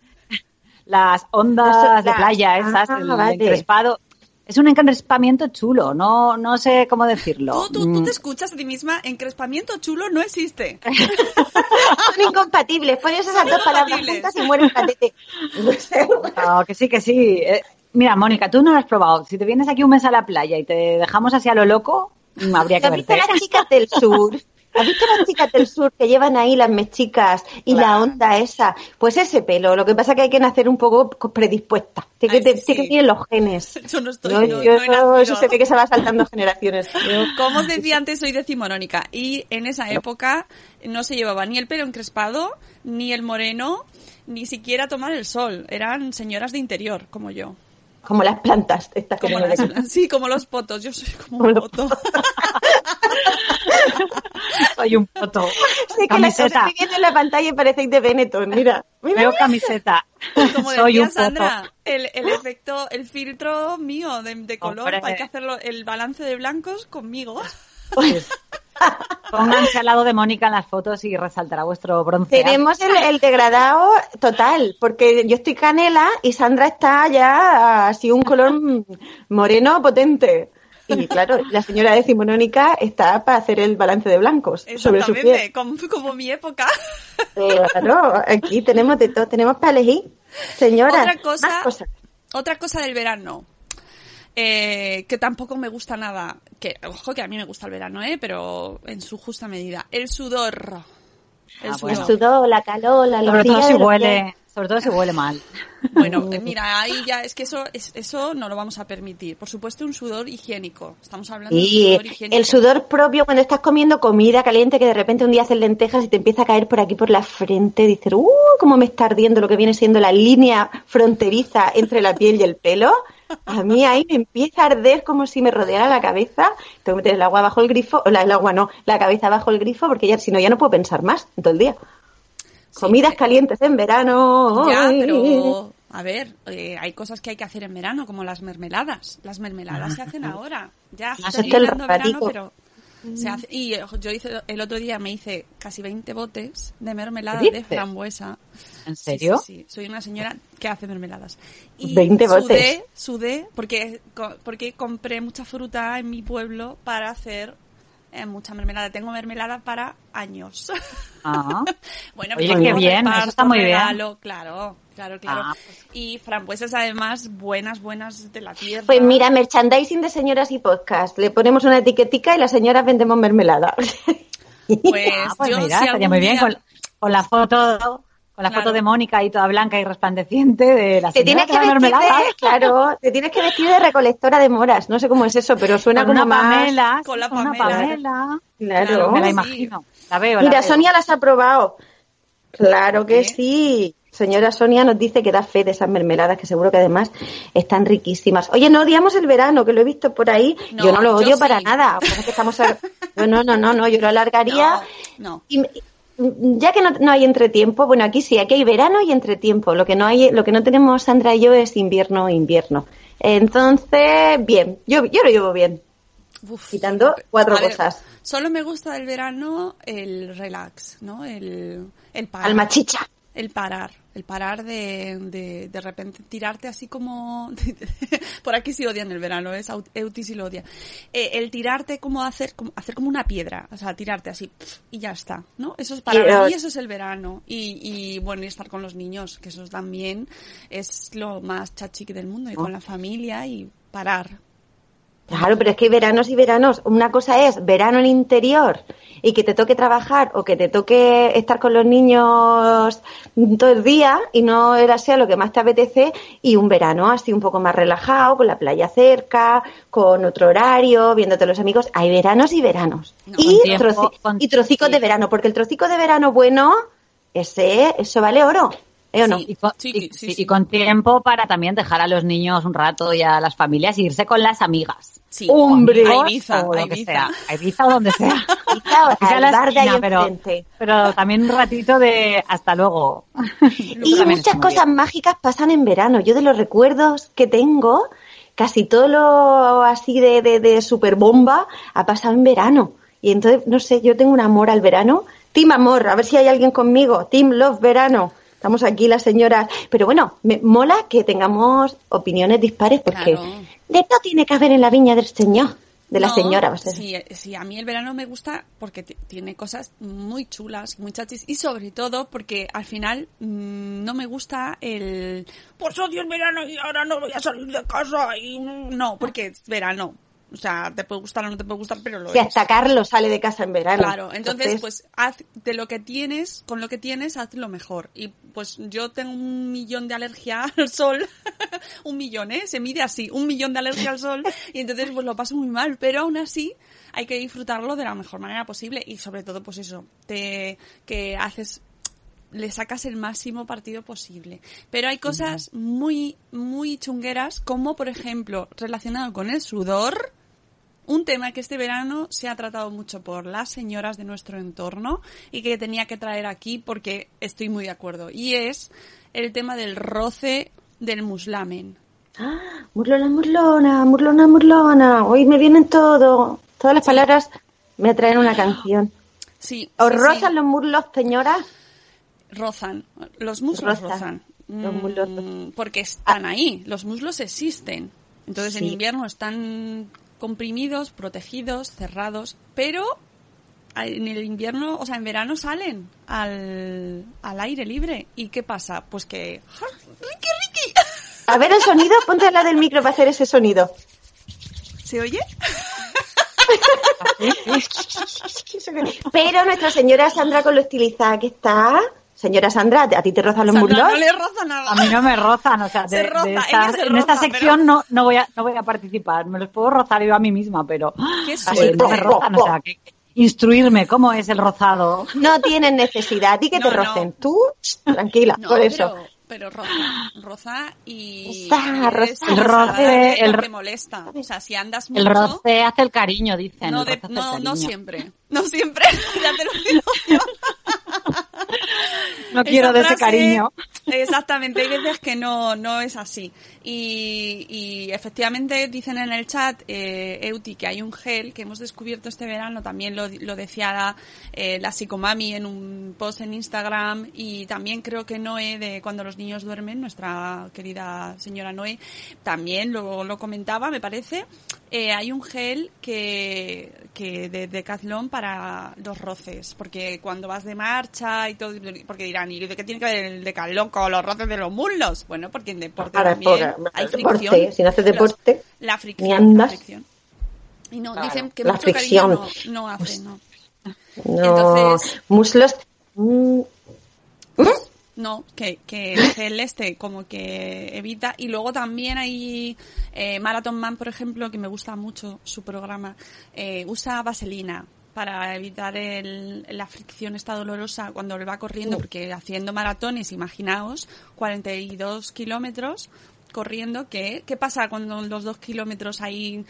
[0.90, 3.34] Las ondas de playa, esas, Ah, el vale.
[3.34, 4.00] encrespado.
[4.44, 7.52] Es un encrespamiento chulo, no, no sé cómo decirlo.
[7.52, 10.80] Tú, tú, tú Mm, te escuchas a ti misma, encrespamiento chulo no existe.
[12.14, 12.98] Son incompatibles.
[12.98, 15.14] Pones esas dos palabras juntas y mueres patete.
[15.62, 16.08] No sé.
[16.36, 17.36] no, que sí, que sí.
[17.46, 19.24] Eh, mira, Mónica, tú no lo has probado.
[19.24, 21.64] Si te vienes aquí un mes a la playa y te dejamos así a lo
[21.64, 23.32] loco, mm, habría que ¿Has visto verte.
[23.32, 24.34] las chicas del sur?
[24.72, 28.76] ¿Has visto las chicas del sur que llevan ahí las mechicas y la onda esa?
[28.98, 32.06] Pues ese pelo, lo que pasa que hay que nacer un poco predispuesta.
[32.18, 32.88] Tiene Ay, que, sí, tiene que sí.
[32.90, 33.74] tener los genes.
[33.90, 36.88] Yo no estoy, Yo- no- yo no eso, se ve que se va saltando generaciones.
[37.10, 40.46] Yo- Como os decía antes, soy decimonónica y en esa época
[40.84, 43.84] no se llevaba ni el pelo encrespado, ni el moreno,
[44.26, 45.66] ni siquiera tomar el sol.
[45.68, 47.56] Eran señoras de interior, como yo.
[48.04, 48.88] como las plantas.
[48.94, 50.82] Estas Como las- sí, como los potos.
[50.82, 51.88] Yo soy como Como un poto.
[54.76, 55.46] Soy un poto.
[55.88, 56.58] Sí, que la Camiseta.
[56.60, 58.84] estoy viendo en la pantalla y parecéis de Benetton, mira.
[59.02, 59.38] Mira, Veo mira.
[59.38, 60.06] camiseta.
[60.54, 61.20] Como Soy decía un poto.
[61.22, 65.00] Sandra, el, el efecto, el filtro mío de, de color, Hombre.
[65.04, 67.42] hay que hacerlo, el balance de blancos conmigo.
[69.30, 72.42] Pónganse al lado de Mónica en las fotos y resaltará vuestro bronce.
[72.42, 78.22] Tenemos el, el degradado total, porque yo estoy canela y Sandra está ya así un
[78.22, 78.84] color mm,
[79.28, 80.50] moreno potente.
[80.98, 85.28] Y claro, la señora decimonónica está para hacer el balance de blancos sobre su piel.
[85.28, 86.66] Exactamente, como, como mi época.
[87.34, 90.10] Claro, aquí tenemos de todo, tenemos para elegir.
[90.56, 91.88] Señora, Otra cosa, más cosas.
[92.34, 93.44] otra cosa del verano.
[94.36, 96.36] eh, que tampoco me gusta nada.
[96.58, 98.16] Que, ojo, que a mí me gusta el verano, ¿eh?
[98.20, 99.86] Pero en su justa medida.
[99.90, 100.82] El sudor.
[101.62, 101.90] El Ah, sudor.
[101.90, 105.40] El sudor, la calor, la Sobre todo si huele, sobre todo si huele mal.
[105.92, 109.36] Bueno, mira, ahí ya es que eso, es- eso no lo vamos a permitir.
[109.38, 110.96] Por supuesto, un sudor higiénico.
[111.00, 112.36] Estamos hablando de un sudor higiénico.
[112.36, 116.04] el sudor propio cuando estás comiendo comida caliente que de repente un día haces lentejas
[116.04, 118.28] y te empieza a caer por aquí por la frente, dices, ¡uh!
[118.58, 122.42] cómo me está ardiendo lo que viene siendo la línea fronteriza entre la piel y
[122.44, 122.92] el pelo.
[123.46, 126.50] A mí ahí me empieza a arder como si me rodeara la cabeza.
[126.82, 129.30] Tengo que meter el agua bajo el grifo, o la, el agua no, la cabeza
[129.30, 131.58] bajo el grifo porque ya si no ya no puedo pensar más en todo el
[131.58, 131.74] día.
[132.74, 134.68] Comidas calientes en verano.
[134.70, 138.42] Ya, pero a ver, eh, hay cosas que hay que hacer en verano, como las
[138.42, 139.18] mermeladas.
[139.24, 140.70] Las mermeladas se hacen ahora.
[140.92, 142.52] Ya está terminando verano, pero
[143.14, 143.48] se hace.
[143.50, 147.64] Y yo hice el otro día me hice casi 20 botes de mermelada ¿Qué de
[147.64, 148.38] frambuesa.
[148.86, 149.38] ¿En serio?
[149.38, 151.38] Sí, sí, Soy una señora que hace mermeladas.
[151.76, 152.44] Y 20 botes.
[152.44, 154.00] Sudé, sudé, porque,
[154.44, 157.56] porque compré mucha fruta en mi pueblo para hacer
[158.12, 158.90] eh, mucha mermelada.
[158.90, 160.70] Tengo mermelada para años.
[161.24, 161.64] Ah.
[162.14, 163.68] Bueno, Oye, pues qué bien, eso está muy bien.
[163.70, 165.42] regalo, Claro, claro, claro.
[165.44, 165.54] Ah,
[165.92, 168.84] Y frambuesas además buenas, buenas de la tierra.
[168.86, 171.18] Pues mira, merchandising de señoras y podcast.
[171.18, 173.74] Le ponemos una etiquetica y las señoras vendemos mermelada.
[174.66, 176.38] Pues, Ah, pues yo mira, si estaría muy bien
[177.00, 178.04] con la foto
[178.40, 178.62] con la Claro.
[178.62, 181.58] foto de Mónica ahí toda blanca y resplandeciente de la Te señora tienes que da
[181.60, 182.18] vestir mermelada.
[182.20, 184.88] de, claro, te tienes que vestir de recolectora de moras.
[184.88, 186.54] No sé cómo es eso, pero suena con como una más.
[186.56, 188.38] Pamela, Con la una Pamela.
[188.58, 189.10] Claro.
[189.12, 189.30] me la Sí.
[189.32, 189.84] imagino.
[190.08, 190.68] La veo, la Mira, veo.
[190.68, 191.76] Sonia las ha probado.
[192.50, 193.94] Claro que sí.
[194.10, 197.10] Señora Sonia nos dice que da fe de esas mermeladas, que seguro que además
[197.54, 198.50] están riquísimas.
[198.52, 200.56] Oye, no odiamos el verano, que lo he visto por ahí.
[200.72, 201.64] No, yo no lo odio para sí.
[201.64, 201.94] nada.
[202.00, 202.76] porque es que estamos a-
[203.16, 204.80] No, no, no, no, no, yo lo alargaría.
[205.18, 205.42] No, no.
[205.48, 205.62] Y,
[206.58, 209.74] ya que no, no hay entretiempo, bueno, aquí sí, aquí hay verano y entretiempo.
[209.74, 212.86] Lo que no hay, lo que no tenemos Sandra y yo es invierno e invierno.
[213.18, 215.82] Entonces, bien, yo, yo lo llevo bien.
[216.48, 216.70] Uf.
[216.70, 218.02] Quitando cuatro ver, cosas.
[218.22, 221.24] Solo me gusta del verano el relax, ¿no?
[221.24, 222.28] El, el.
[222.32, 223.00] Alma chicha.
[223.40, 223.92] El parar.
[224.14, 227.50] El parar de, de, de repente tirarte así como...
[228.44, 230.62] Por aquí sí odian el verano, es Euti sí lo odia.
[231.10, 234.50] Eh, el tirarte como hacer, como hacer como una piedra, o sea, tirarte así
[234.90, 235.74] y ya está, ¿no?
[235.78, 237.42] Eso es para mí, eso es el verano.
[237.46, 240.28] Y, y bueno, y estar con los niños, que eso también
[240.68, 244.38] es lo más chachique del mundo, y con la familia y parar.
[245.30, 246.82] Claro, pero es que hay veranos y veranos.
[246.84, 248.80] Una cosa es verano en interior
[249.22, 253.00] y que te toque trabajar o que te toque estar con los niños
[253.58, 256.12] todo el día y no era sea lo que más te apetece
[256.42, 261.14] y un verano así un poco más relajado, con la playa cerca, con otro horario,
[261.14, 261.88] viéndote los amigos.
[261.92, 263.14] Hay veranos y veranos.
[263.26, 266.74] No, y, tiempo, troci- con- y trocicos de verano, porque el trocico de verano bueno,
[267.34, 268.70] ese, eso vale oro.
[269.12, 269.38] ¿Eh o no?
[269.38, 269.46] Sí.
[269.48, 272.74] Y con, Sí, y- sí, y con tiempo para también dejar a los niños un
[272.74, 275.20] rato y a las familias e irse con las amigas.
[275.28, 276.04] Sí, Hombre.
[276.08, 277.12] a Ibiza, o a lo que Ibiza.
[277.12, 277.30] sea.
[277.48, 278.34] A Ibiza o donde sea.
[278.72, 280.28] Quizá Que sea la esquina, pero,
[280.78, 283.24] pero también un ratito de hasta luego.
[283.78, 284.96] Y muchas cosas bien.
[284.96, 286.20] mágicas pasan en verano.
[286.20, 288.08] Yo de los recuerdos que tengo,
[288.54, 292.92] casi todo lo así de, de, de super bomba ha pasado en verano.
[293.22, 295.24] Y entonces, no sé, yo tengo un amor al verano.
[295.52, 297.26] Team Amor, a ver si hay alguien conmigo.
[297.26, 298.32] Team Love Verano.
[298.60, 299.70] Estamos aquí las señoras.
[299.88, 303.42] Pero bueno, me mola que tengamos opiniones dispares porque Claro.
[303.88, 305.76] de todo tiene que haber en la viña del señor,
[306.10, 306.68] de la señora.
[306.68, 306.92] va a ser.
[306.92, 311.10] Sí, sí, a mí el verano me gusta porque ti- tiene cosas muy chulas, muy
[311.10, 315.46] chachis y sobre todo porque al final mm, no me gusta el
[315.78, 319.46] pues odio el verano y ahora no voy a salir de casa y no, porque
[319.46, 320.14] es verano.
[320.52, 322.46] O sea, te puede gustar o no te puede gustar, pero lo Que es.
[322.48, 324.02] hasta Carlos sale de casa en verano.
[324.02, 328.10] Claro, entonces, pues haz de lo que tienes, con lo que tienes, haz lo mejor.
[328.14, 331.28] Y pues yo tengo un millón de alergia al sol,
[332.04, 332.66] un millón, ¿eh?
[332.66, 335.68] Se mide así, un millón de alergia al sol, y entonces pues lo paso muy
[335.68, 336.74] mal, pero aún así
[337.12, 341.36] hay que disfrutarlo de la mejor manera posible y sobre todo pues eso, te, que
[341.36, 341.80] haces
[342.52, 344.60] le sacas el máximo partido posible.
[344.90, 350.32] Pero hay cosas muy, muy chungueras, como por ejemplo, relacionado con el sudor,
[351.10, 355.22] un tema que este verano se ha tratado mucho por las señoras de nuestro entorno
[355.50, 358.30] y que tenía que traer aquí porque estoy muy de acuerdo.
[358.30, 358.92] Y es
[359.32, 360.70] el tema del roce
[361.00, 361.96] del muslamen.
[362.38, 362.60] Ah,
[362.94, 365.26] murlona, murlona, murlona, murlona.
[365.26, 366.60] Hoy me vienen todo.
[366.78, 367.50] Todas las palabras
[367.96, 369.12] me traen una canción.
[369.62, 369.90] Sí.
[369.98, 370.24] ¿Os sí, sí.
[370.24, 371.54] rozan los muslos, señora?
[372.50, 373.04] Rozan.
[373.36, 374.10] Los muslos Rozan.
[374.10, 374.42] rozan.
[374.68, 375.72] Los muslos Mm, rozan.
[375.76, 376.82] Porque están ahí.
[376.86, 378.10] Los muslos existen.
[378.46, 380.08] Entonces en invierno están
[380.40, 383.04] comprimidos, protegidos, cerrados, pero
[383.94, 388.26] en el invierno, o sea, en verano salen al, al aire libre.
[388.34, 389.04] ¿Y qué pasa?
[389.08, 389.60] Pues que...
[390.20, 390.94] ¡Ricky, Ricky!
[391.46, 393.94] A ver el sonido, ponte al lado del micro para hacer ese sonido.
[395.04, 395.40] ¿Se oye?
[399.32, 402.00] Pero nuestra señora Sandra con lo estilizada que está.
[402.40, 404.12] Señora Sandra, ¿a ti te rozan los Sandra, muslos?
[404.12, 404.90] no le roza nada.
[404.92, 407.36] A mí no me rozan, o sea, Se de, roza, de esta- se en esta
[407.36, 409.44] sección pero- no, no, voy a, no voy a participar.
[409.44, 411.12] Me los puedo rozar yo a mí misma, pero
[411.46, 412.98] Qué así no me rozan, o sea, que,
[413.34, 415.26] instruirme cómo es el rozado.
[415.34, 416.54] No tienen necesidad.
[416.54, 417.04] A ti que No, te no.
[417.04, 417.32] rocen.
[417.32, 417.58] Tú,
[418.04, 419.14] tranquila, No, por eso.
[419.46, 419.90] Pero, pero roza,
[420.42, 422.46] roza y Roza, roza.
[422.48, 424.26] El roce, el molesta.
[424.34, 425.28] O sea, si andas El mucho,
[425.62, 426.90] roce hace el cariño, dicen.
[426.92, 429.04] no, el de- el no, no siempre, no siempre.
[429.42, 430.38] ya te lo digo yo.
[432.52, 433.72] No quiero de ese cariño.
[434.06, 436.52] Exactamente, hay veces que no, no es así.
[436.82, 441.78] Y, y efectivamente dicen en el chat, eh, Euti, que hay un gel que hemos
[441.78, 444.16] descubierto este verano, también lo, lo decía
[444.52, 449.24] eh, la psicomami en un post en Instagram y también creo que Noé de Cuando
[449.24, 451.98] los niños duermen, nuestra querida señora Noé,
[452.42, 454.46] también lo, lo comentaba, me parece.
[454.92, 460.74] Eh, hay un gel que, que de Decathlon para los roces, porque cuando vas de
[460.74, 461.74] marcha y todo,
[462.08, 464.72] porque dirán, ¿y de qué tiene que ver el Decathlon con los roces de los
[464.72, 465.24] muslos?
[465.28, 467.72] Bueno, porque en deporte Ahora, también por- hay deporte, fricción.
[467.72, 469.68] si no haces Los- deporte, la ni fricción, la andas.
[469.74, 470.04] fricción.
[470.90, 472.30] Y no, Claro, dicen que la mucho fricción.
[472.30, 473.38] cariño no, no hace, no.
[474.24, 475.74] No, Entonces- muslos.
[476.16, 476.60] mm,
[478.20, 481.34] No, que, que el gel este como que evita.
[481.36, 482.76] Y luego también hay
[483.12, 486.16] eh, Marathon Man, por ejemplo, que me gusta mucho su programa,
[486.54, 492.32] eh, usa vaselina para evitar el, la fricción esta dolorosa cuando le va corriendo, porque
[492.32, 496.10] haciendo maratones, imaginaos, 42 kilómetros
[496.52, 499.64] corriendo, ¿qué, ¿qué pasa cuando los dos kilómetros ahí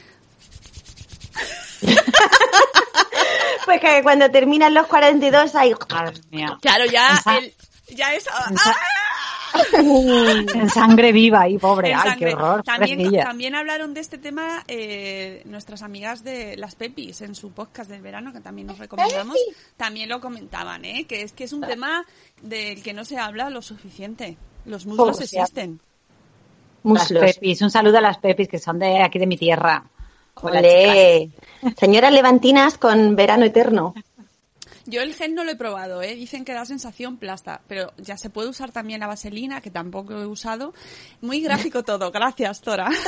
[3.64, 5.72] Pues que cuando terminan los 42 hay...
[6.60, 7.54] Claro, ya, el-
[7.94, 8.24] ya es...
[8.24, 8.32] esa-
[8.66, 8.76] ¡Ah!
[9.74, 11.92] En sangre viva ahí, pobre.
[11.92, 12.62] Ay, qué horror.
[12.62, 18.00] También, hablaron de este tema eh, nuestras amigas de las Pepis en su podcast del
[18.00, 19.36] verano, que también nos recomendamos.
[19.76, 21.04] También lo comentaban, ¿eh?
[21.04, 22.04] que es que es un tema
[22.42, 24.36] del que no se habla lo suficiente.
[24.66, 25.80] Los muslos existen.
[26.84, 27.22] Las Muslos.
[27.34, 27.60] pepis.
[27.62, 29.84] Un saludo a las pepis que son de aquí de mi tierra.
[30.34, 31.30] Hola, Olé.
[31.76, 33.94] Señoras levantinas con verano eterno.
[34.90, 36.14] Yo el gel no lo he probado, ¿eh?
[36.14, 40.14] dicen que da sensación plasta, pero ya se puede usar también la vaselina, que tampoco
[40.14, 40.74] he usado.
[41.20, 42.88] Muy gráfico todo, gracias, Tora.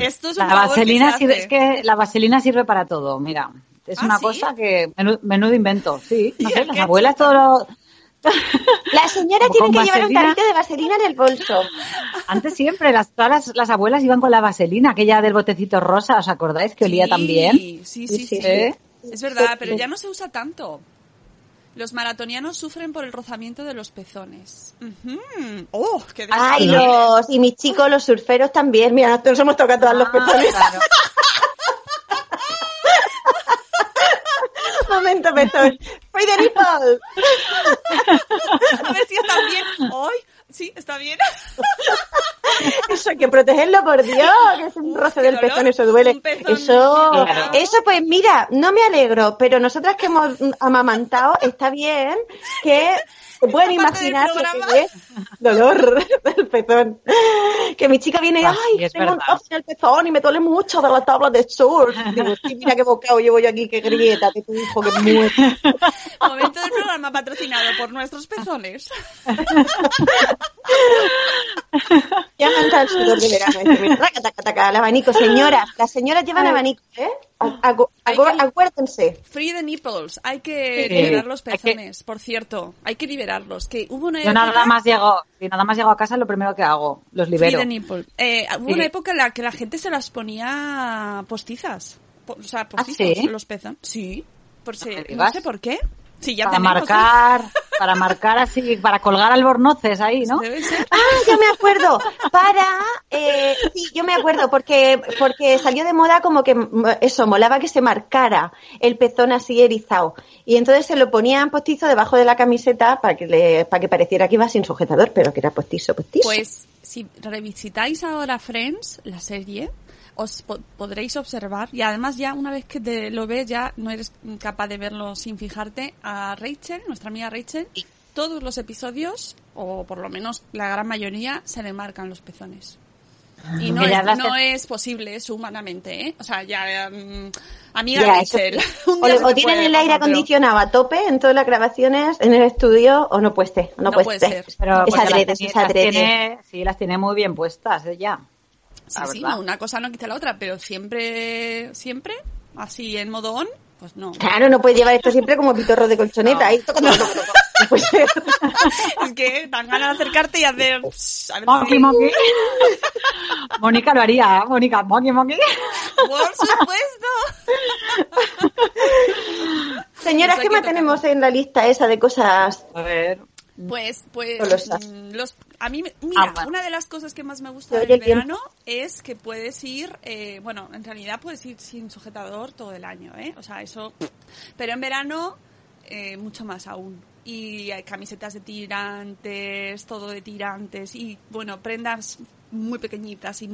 [0.00, 1.42] Esto es un La favor que vaselina se sirve, hace.
[1.42, 3.50] es que la vaselina sirve para todo, mira.
[3.86, 4.22] Es ¿Ah, una sí?
[4.22, 6.34] cosa que menudo, menudo invento, sí.
[6.40, 7.66] No ¿Y sé, las abuelas todo lo-
[8.92, 11.62] La señora tiene que llevar un tarrito de vaselina en el bolso.
[12.26, 16.18] Antes siempre, las, todas las, las abuelas iban con la vaselina, aquella del botecito rosa,
[16.18, 16.74] ¿os acordáis?
[16.74, 17.52] Que olía Sí, bien.
[17.56, 18.18] Sí, sí, sí.
[18.26, 18.74] Sí, sí.
[19.02, 20.80] Es verdad, pero ya no se usa tanto.
[21.76, 24.74] Los maratonianos sufren por el rozamiento de los pezones.
[25.70, 28.92] ¡Oh, qué Ay, los, y mis chicos, los surferos también.
[28.94, 30.50] Mira, nosotros hemos tocado todos los Ah, pezones.
[30.50, 30.78] claro.
[34.88, 35.78] Momento, pezón.
[36.40, 36.62] Nipple.
[38.84, 39.64] A ver si está bien.
[39.80, 40.18] ¡Ay!
[40.52, 41.18] Sí, está bien.
[42.88, 45.50] Eso hay que protegerlo, por Dios, que es un roce del dolor.
[45.50, 46.20] pezón, eso duele.
[46.20, 52.16] Pezón Eso, eso pues mira, no me alegro, pero nosotras que hemos amamantado, está bien
[52.62, 52.96] que
[53.40, 54.92] se pueden imaginar lo que es
[55.38, 57.00] dolor del pezón.
[57.76, 59.32] Que mi chica viene y, Ah, ay, es tengo un verdad.
[59.34, 61.96] roce en el pezón y me duele mucho de la tabla de surf.
[62.14, 65.30] Digo, sí, mira qué bocado llevo yo aquí, qué grieta, que tu hijo que muere.
[66.20, 68.88] Momento del programa patrocinado por nuestros pezones.
[72.38, 73.96] Ya me el sudor de verano.
[73.98, 75.12] Taca, taca, taca, el abanico.
[75.12, 77.08] Señoras, las señoras llevan abanico, ¿eh?
[77.40, 79.20] Acu- que- Acuérdense.
[79.24, 80.20] Free the nipples.
[80.22, 80.94] Hay que Sí.
[80.94, 82.74] liberar los que- pezones, por cierto.
[82.84, 83.66] Hay que liberarlos.
[83.66, 84.46] Que hubo una Yo época...
[84.46, 87.38] nada más llego, si nada más llego a casa, lo primero que hago, los Free
[87.38, 87.58] libero.
[87.60, 88.04] the nipple.
[88.18, 88.72] Eh, hubo Sí.
[88.74, 91.98] una época en la que la gente se las ponía postizas.
[92.26, 93.26] Po- o sea, postizos, ¿sí?
[93.28, 93.78] los pezones.
[93.82, 94.24] Sí.
[94.64, 95.78] Por si- me no sé por qué.
[96.20, 97.40] Sí, ya para tenemos, marcar,
[97.80, 100.38] para marcar así, para colgar albornoces ahí, ¿no?
[100.40, 100.86] Debe ser.
[100.90, 101.98] Ah, ya me acuerdo.
[102.30, 102.66] Para,
[103.10, 107.58] eh, sí, yo me acuerdo porque porque salió de moda como que mm, eso molaba
[107.58, 110.14] que se marcara el pezón así erizado
[110.44, 113.88] y entonces se lo ponían postizo debajo de la camiseta para que le para que
[113.88, 116.28] pareciera que iba sin sujetador, pero que era postizo, postizo.
[116.28, 119.70] Pues si revisitáis ahora Friends, la serie,
[120.22, 123.90] os po- podréis observar, y además ya una vez que te lo ves ya no
[123.90, 127.66] eres capaz de verlo sin fijarte, a Rachel, nuestra amiga Rachel,
[128.14, 132.78] todos los episodios, o por lo menos la gran mayoría, se le marcan los pezones.
[133.58, 136.14] Y no, es, no es posible eso humanamente, ¿eh?
[136.20, 136.90] O sea, ya...
[136.90, 137.30] mm,
[137.72, 138.60] amiga Ya, Rachel.
[138.60, 138.68] sí.
[138.90, 143.08] o, o tienen el aire acondicionado a tope en todas las grabaciones en el estudio
[143.10, 144.44] o no puede ser, no, No puede, puede ser.
[144.44, 144.54] ser.
[144.58, 148.20] Pero es adrede, las, es tiene, sí, las tiene muy bien puestas ella.
[148.90, 152.14] Sí, la sí, no, una cosa no quita la otra, pero siempre, siempre,
[152.56, 153.46] así en modo on,
[153.78, 154.10] pues no.
[154.12, 156.40] Claro, no puedes llevar esto siempre como pitorro de colchoneta.
[156.40, 156.44] No.
[156.46, 157.32] ahí, toco, toco, toco, toco.
[157.60, 158.08] No puede ser.
[159.04, 160.82] es que dan ganas de acercarte y hacer...
[160.82, 162.10] pss, a ver Monkey, monkey.
[163.60, 164.48] Mónica lo haría, ¿eh?
[164.48, 165.38] Mónica, monkey, monkey.
[165.96, 167.06] Por supuesto.
[170.02, 172.66] Señoras, Eso ¿qué más tenemos en la lista esa de cosas?
[172.74, 173.20] A ver.
[173.68, 176.48] Pues, pues, mm, los, a mí, mira, Ah, bueno.
[176.48, 180.40] una de las cosas que más me gusta del verano es que puedes ir, eh,
[180.40, 183.34] bueno, en realidad puedes ir sin sujetador todo el año, ¿eh?
[183.36, 183.92] O sea, eso,
[184.56, 185.36] pero en verano,
[185.84, 187.02] eh, mucho más aún.
[187.24, 192.18] Y hay camisetas de tirantes, todo de tirantes y, bueno, prendas
[192.52, 193.48] muy pequeñitas y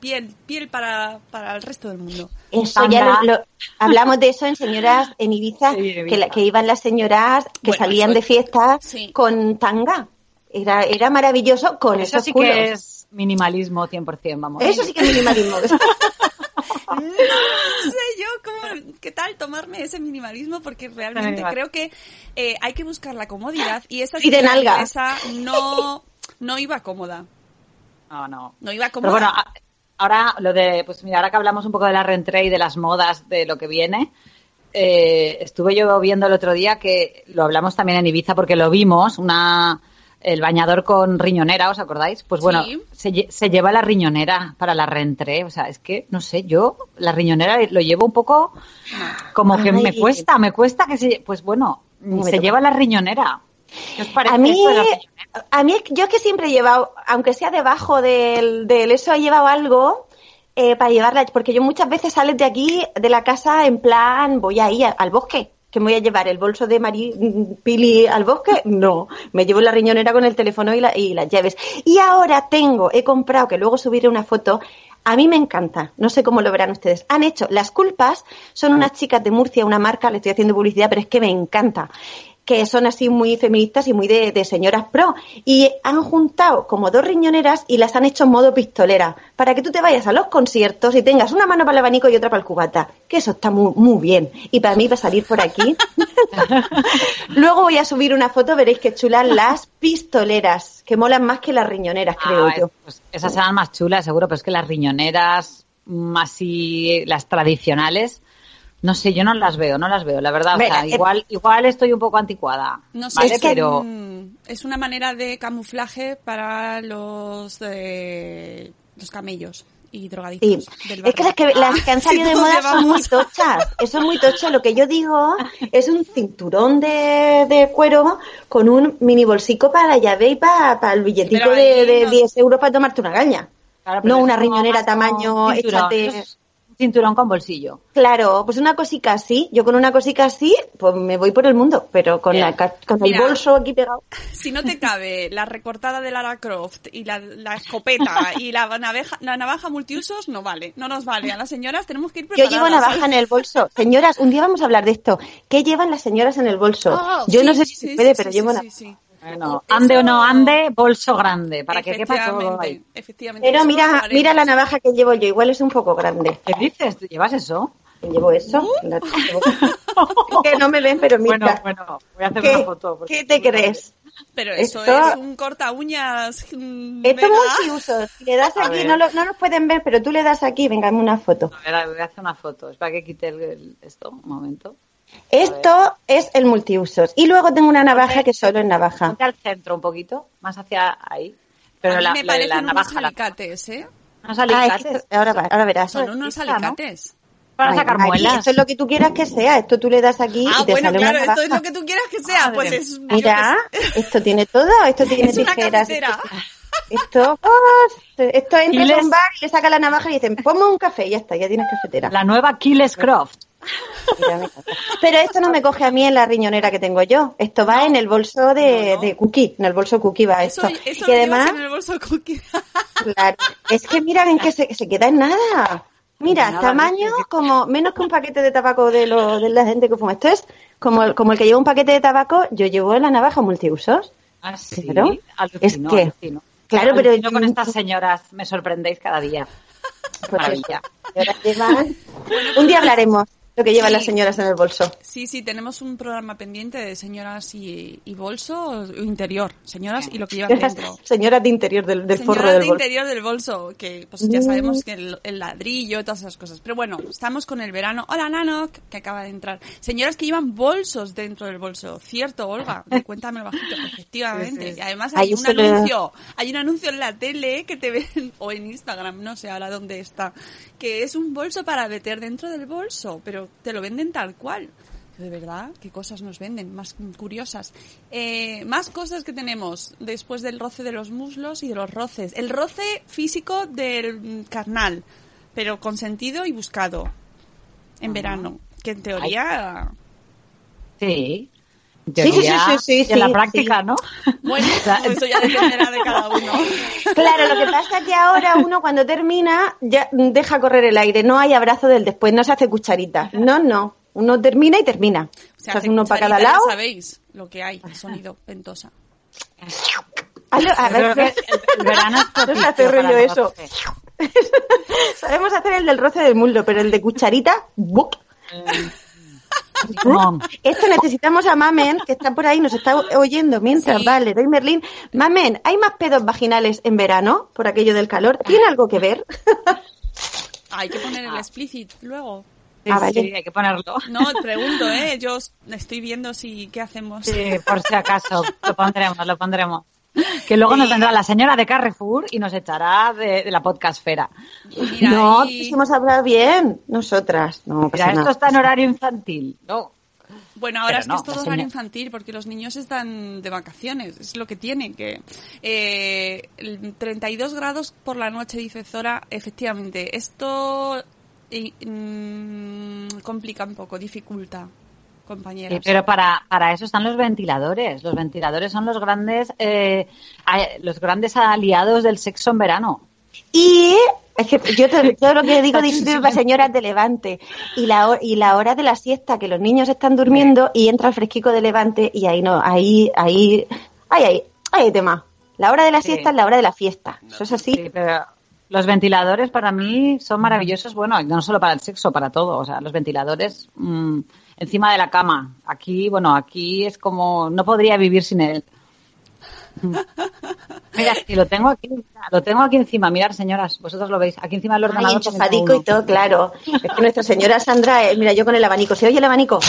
[0.00, 2.28] piel, piel para, para el resto del mundo.
[2.50, 3.22] Eso ya Anda.
[3.22, 3.44] lo, lo-
[3.78, 6.06] hablamos de eso en señoras en Ibiza, Sí, en Ibiza.
[6.08, 9.12] Que, la- que iban las señoras que Bueno, salían eso- de fiesta sí.
[9.12, 10.08] con tanga.
[10.50, 12.50] Era, era maravilloso con Eso esos sí culos.
[12.50, 14.62] que es minimalismo 100%, vamos.
[14.62, 15.56] Eso sí que es minimalismo.
[16.88, 21.52] No sé yo cómo, qué tal tomarme ese minimalismo porque realmente Minimal.
[21.52, 21.92] creo que
[22.36, 24.72] eh, hay que buscar la comodidad y esa Y de nalga.
[24.74, 26.04] inglesa no
[26.38, 27.24] no iba cómoda,
[28.10, 28.54] No, no.
[28.60, 29.10] no iba Pero cómoda.
[29.12, 29.52] bueno, a-
[29.98, 32.58] ahora lo de, pues mira, ahora que hablamos un poco de la rentrée y de
[32.58, 34.12] las modas, de lo que viene,
[34.72, 38.68] eh, estuve yo viendo el otro día que lo hablamos también en Ibiza porque lo
[38.70, 39.80] vimos, una
[40.20, 42.24] el bañador con riñonera, ¿os acordáis?
[42.24, 42.82] Pues bueno, Sí.
[42.90, 46.78] se, se lleva la riñonera para la rentrée, o sea, es que, no sé, yo
[46.96, 48.52] la riñonera lo llevo un poco
[49.34, 51.82] como que me cuesta, me cuesta que se, pues bueno,
[52.24, 53.40] se lleva la riñonera.
[53.96, 55.00] ¿Qué os parece A mí, de
[55.50, 58.90] a mí es que yo es que siempre he llevado, aunque sea debajo del, del
[58.90, 60.06] eso, he llevado algo
[60.54, 64.40] eh, para llevarla, porque yo muchas veces sales de aquí, de la casa, en plan,
[64.40, 65.50] voy ahí a- al bosque.
[65.70, 68.62] ¿Que me voy a llevar el bolso de Mari mm, Pili al bosque?
[68.64, 71.56] No, me llevo la riñonera con el teléfono y, la- y las llaves.
[71.84, 74.60] Y ahora tengo, he comprado, que luego subiré una foto,
[75.04, 77.04] a mí me encanta, no sé cómo lo verán ustedes.
[77.10, 78.24] Han hecho, las culpas
[78.54, 81.28] son unas chicas de Murcia, una marca, le estoy haciendo publicidad, pero es que me
[81.30, 81.90] encanta
[82.46, 85.14] que son así muy feministas y muy de, de señoras pro.
[85.44, 89.62] Y han juntado como dos riñoneras y las han hecho en modo pistolera, para que
[89.62, 92.30] tú te vayas a los conciertos y tengas una mano para el abanico y otra
[92.30, 92.88] para el cubata.
[93.08, 94.30] Que eso está muy, muy bien.
[94.52, 95.76] Y para mí, para salir por aquí.
[97.30, 101.52] Luego voy a subir una foto, veréis que chulas las pistoleras, que molan más que
[101.52, 102.70] las riñoneras, creo Ah, yo.
[102.84, 108.22] pues esas serán más chulas, seguro, pero es que las riñoneras, más así, las tradicionales,
[108.86, 110.54] no sé, yo no las veo, no las veo, la verdad.
[110.54, 112.80] O sea, eh, igual, igual estoy un poco anticuada.
[112.94, 113.34] No sé, ¿vale?
[113.34, 113.84] es, que, pero
[114.46, 120.08] es una manera de camuflaje para los eh, los camellos y Sí.
[120.08, 123.68] drogadictos del Es que las que, las que han salido de moda son muy tochas.
[123.80, 124.50] Eso es muy tocho.
[124.50, 125.36] Lo que yo digo
[125.72, 128.18] es un cinturón de, de cuero
[128.48, 132.04] con un mini bolsico para la llave y para, para el billetico Pero de, de
[132.04, 133.48] no- 10 euros para tomarte una caña.
[133.84, 136.45] Claro, no una riñonera tamaño échate- eso es un
[136.76, 137.80] cinturón con bolsillo.
[137.92, 139.48] Claro, pues una cosica así.
[139.52, 142.74] Yo con una cosica así, pues me voy por el mundo, pero con, Mira, la,
[142.86, 143.18] con mira.
[143.18, 144.02] el bolso aquí pegado.
[144.32, 148.66] Si no te cabe la recortada de Lara Croft y la, la escopeta y la
[148.78, 151.32] navaja, la navaja multiusos, no vale, no nos vale.
[151.32, 152.52] A las señoras tenemos que ir Yo preparadas.
[152.54, 153.68] llevo navaja en el bolso.
[153.74, 155.18] Señoras, un día vamos a hablar de esto.
[155.48, 156.92] ¿Qué llevan las señoras en el bolso?
[156.94, 158.98] Ah, Yo sí, no sé si sí, se puede, sí, pero llevo navaja.
[159.28, 162.82] Bueno, Eso- ande o no ande, bolso grande, para que quepa todo ahí.
[162.94, 163.46] efectivamente.
[163.48, 166.38] Pero Eso mira, mira la navaja que llevo yo, igual es un poco grande.
[166.44, 166.96] ¿Qué dices?
[166.96, 167.72] ¿Tú llevas eso?
[168.02, 168.62] Llevo eso.
[168.62, 168.88] Uh.
[168.88, 169.00] la-
[170.44, 171.58] que no me ven, pero mira.
[171.62, 173.00] Bueno, bueno, voy a hacer ¿Qué, una foto.
[173.06, 173.94] qué te crees?
[174.34, 176.38] Pero eso Esto- es un corta uñas.
[176.40, 178.10] Esto es multiusos.
[178.18, 180.42] Si le das A aquí, no lo, no nos pueden ver, pero tú le das
[180.42, 181.50] aquí, venga, una foto.
[181.66, 182.70] A ver, voy a hacer una foto.
[182.70, 184.76] Es para que quite el, el- esto, un momento.
[185.30, 187.12] Esto es el multiusos.
[187.16, 189.08] Y luego tengo una navaja que solo es navaja.
[189.08, 191.34] Ponte al centro un poquito, más hacia ahí.
[191.80, 193.88] Pero a mí la, me la- parecen la unos navaja, la, alicates, ¿eh?
[194.24, 194.92] unos Ah, es que alicates.
[195.02, 195.92] esto- ahora, verás.
[195.92, 197.14] Son unos alicates.
[197.56, 198.38] para Ay, sacar muelas.
[198.38, 199.58] Esto es lo que tú quieras que sea.
[199.58, 201.62] Esto tú le das aquí Ah, y te bueno, sale claro, una esto es lo
[201.62, 202.40] que tú quieras que sea.
[202.50, 202.98] Madre Pues es.
[203.00, 203.56] Mira,
[203.94, 204.68] esto tiene todo.
[204.86, 205.70] Esto tiene Es tijeras.
[205.88, 206.18] cafetera.
[206.90, 207.86] Esto, oh,
[208.18, 211.06] esto entra les- un bar y le saca la navaja y dicen, ponme un café
[211.06, 212.10] y ya está, ya tienes cafetera.
[212.10, 213.44] La nueva Killes Croft.
[215.00, 217.34] Pero esto no me coge a mí en la riñonera que tengo yo.
[217.38, 219.00] Esto va en el bolso de, No, no.
[219.02, 219.54] de cookie.
[219.58, 220.80] En el bolso cookie va Eso, esto.
[220.84, 222.40] eso y lo además, en el bolso cookie.
[223.14, 223.36] claro,
[223.70, 225.84] es que mira en que se, se queda en nada.
[226.18, 229.88] Mira, Nada, tamaño como menos que un paquete de tabaco de, lo, de la gente
[229.88, 230.12] que fuma.
[230.12, 230.44] Esto es
[230.78, 234.12] como, el- como el que lleva un paquete de tabaco, yo llevo la navaja multiusos.
[234.40, 234.82] Ah, sí.
[234.82, 235.14] Claro.
[235.36, 236.42] Alucino, Es que- alucino.
[236.68, 239.46] claro, pero- Alucino con estas señoras me sorprendéis cada día.
[240.20, 240.80] Pues Maravilla.
[241.14, 241.32] eso.
[241.44, 241.94] Llevan-
[242.56, 243.92] Un día hablaremos lo que llevan Sí.
[243.94, 244.92] las señoras en el bolso.
[245.00, 249.52] Sí, sí, tenemos un programa pendiente de señoras y, y bolso o interior.
[249.64, 250.98] Señoras y lo que llevan dentro.
[251.02, 252.74] Señoras de interior del, del Señoras forro del de bolso.
[252.84, 256.60] interior del bolso, que pues ya sabemos que el, el ladrillo y todas esas cosas.
[256.60, 258.04] Pero bueno, estamos con el verano.
[258.08, 259.58] Hola, Nano, que acaba de entrar.
[259.80, 261.98] Señoras que llevan bolsos dentro del bolso.
[261.98, 262.84] Cierto, Olga.
[263.06, 263.74] Cuéntamelo bajito.
[263.86, 264.66] Efectivamente.
[264.66, 264.78] Sí, sí.
[264.78, 266.12] Y además Ahí hay un anuncio.
[266.36, 269.70] Hay un anuncio en la tele que te ven, o en Instagram, no sé ahora
[269.70, 270.34] dónde está,
[270.78, 274.70] que es un bolso para meter dentro del bolso, pero te lo venden tal cual.
[275.18, 277.72] De verdad, qué cosas nos venden, más curiosas.
[278.10, 282.34] Eh, más cosas que tenemos después del roce de los muslos y de los roces.
[282.36, 285.04] El roce físico del carnal,
[285.54, 287.10] pero consentido y buscado
[288.00, 288.60] en verano.
[288.82, 289.90] Que en teoría,
[291.00, 291.50] Sí.
[292.14, 293.86] Sí, sí, sí, sí, sí, en la práctica, sí.
[293.86, 293.96] ¿no?
[294.42, 294.66] bueno,
[295.04, 296.52] eso ya dependerá de cada uno.
[297.14, 301.22] Claro, lo que pasa es que ahora uno cuando termina ya deja correr el aire,
[301.22, 303.30] no hay abrazo del después, no se hace cucharita.
[303.32, 303.96] No, no.
[304.12, 305.28] Uno termina y termina.
[305.32, 306.60] O Se sea, uno para cada lado.
[306.66, 308.90] Ya sabéis lo que hay, el sonido ventosa.
[310.50, 311.32] A ver, el,
[311.78, 312.18] el verano
[313.18, 313.52] es eso.
[315.16, 318.16] Sabemos hacer el del roce del muslo, pero el de cucharita, ¡buc!
[320.62, 324.04] Esto necesitamos a Mamen, que está por ahí, nos está oyendo mientras, Sí.
[324.04, 324.82] vale, doy Merlín.
[325.12, 328.38] Mamen, ¿hay más pedos vaginales en verano por aquello del calor?
[328.44, 329.24] ¿Tiene algo que ver?
[330.70, 332.44] Hay que poner el explicit luego.
[332.84, 333.20] Sí, Ah, vale.
[333.20, 333.82] sí, hay que ponerlo.
[334.10, 335.18] No, pregunto, ¿eh?
[335.18, 335.38] Yo
[335.70, 337.26] estoy viendo si qué hacemos.
[337.26, 339.82] Sí, por si acaso, lo pondremos, lo pondremos.
[340.48, 344.30] Que luego nos vendrá la señora de Carrefour y nos echará de, de la podcastfera.
[344.76, 347.62] Mira, no, ahí- quisimos hablar bien, nosotras.
[347.66, 348.30] No pasa Mira, esto nada.
[348.32, 349.56] está en horario infantil.
[349.68, 349.92] No.
[350.56, 353.50] Bueno, ahora Pero es que no, es todo horario infantil porque los niños están de
[353.50, 354.18] vacaciones.
[354.18, 355.20] Es lo que tienen que.
[355.62, 359.22] Eh, el 32 grados por la noche, dice Zora.
[359.30, 361.02] Efectivamente, esto
[361.50, 364.66] y, mm, complica un poco, dificulta,
[365.26, 365.74] compañeras.
[365.74, 368.02] Sí, pero para, para eso están los ventiladores.
[368.02, 370.06] Los ventiladores son los grandes, eh,
[370.82, 373.00] los grandes aliados del sexo en verano.
[373.52, 373.94] Y
[374.36, 374.86] es que yo
[375.18, 377.40] todo lo que digo disfruto para señoras de Levante.
[377.76, 381.08] Y la, y la hora de la siesta, que los niños están durmiendo y entra
[381.08, 383.66] el fresquico de Levante y ahí no, ahí, ahí,
[384.08, 385.24] ahí, ahí, ahí hay tema.
[385.58, 386.12] La hora de la Sí.
[386.12, 387.18] siesta es la hora de la fiesta.
[387.26, 387.72] Eso es así.
[387.72, 388.24] Sí, pero
[388.68, 392.58] los ventiladores para mí son maravillosos, bueno, no solo para el sexo, para todo.
[392.58, 394.20] O sea, los ventiladores mm,
[394.56, 395.54] encima de la cama.
[395.66, 398.64] Aquí, bueno, aquí es como, no podría vivir sin él.
[400.96, 401.90] Mira, si lo tengo aquí,
[402.30, 403.10] lo tengo aquí encima.
[403.10, 404.34] Mirad, señoras, vosotros lo veis.
[404.40, 405.22] Aquí encima del Ay, ordenador.
[405.22, 406.52] también enchufadico y todo, claro.
[406.66, 409.60] Es que nuestra señora Sandra, eh, mira, yo con el abanico, ¿se oye el abanico?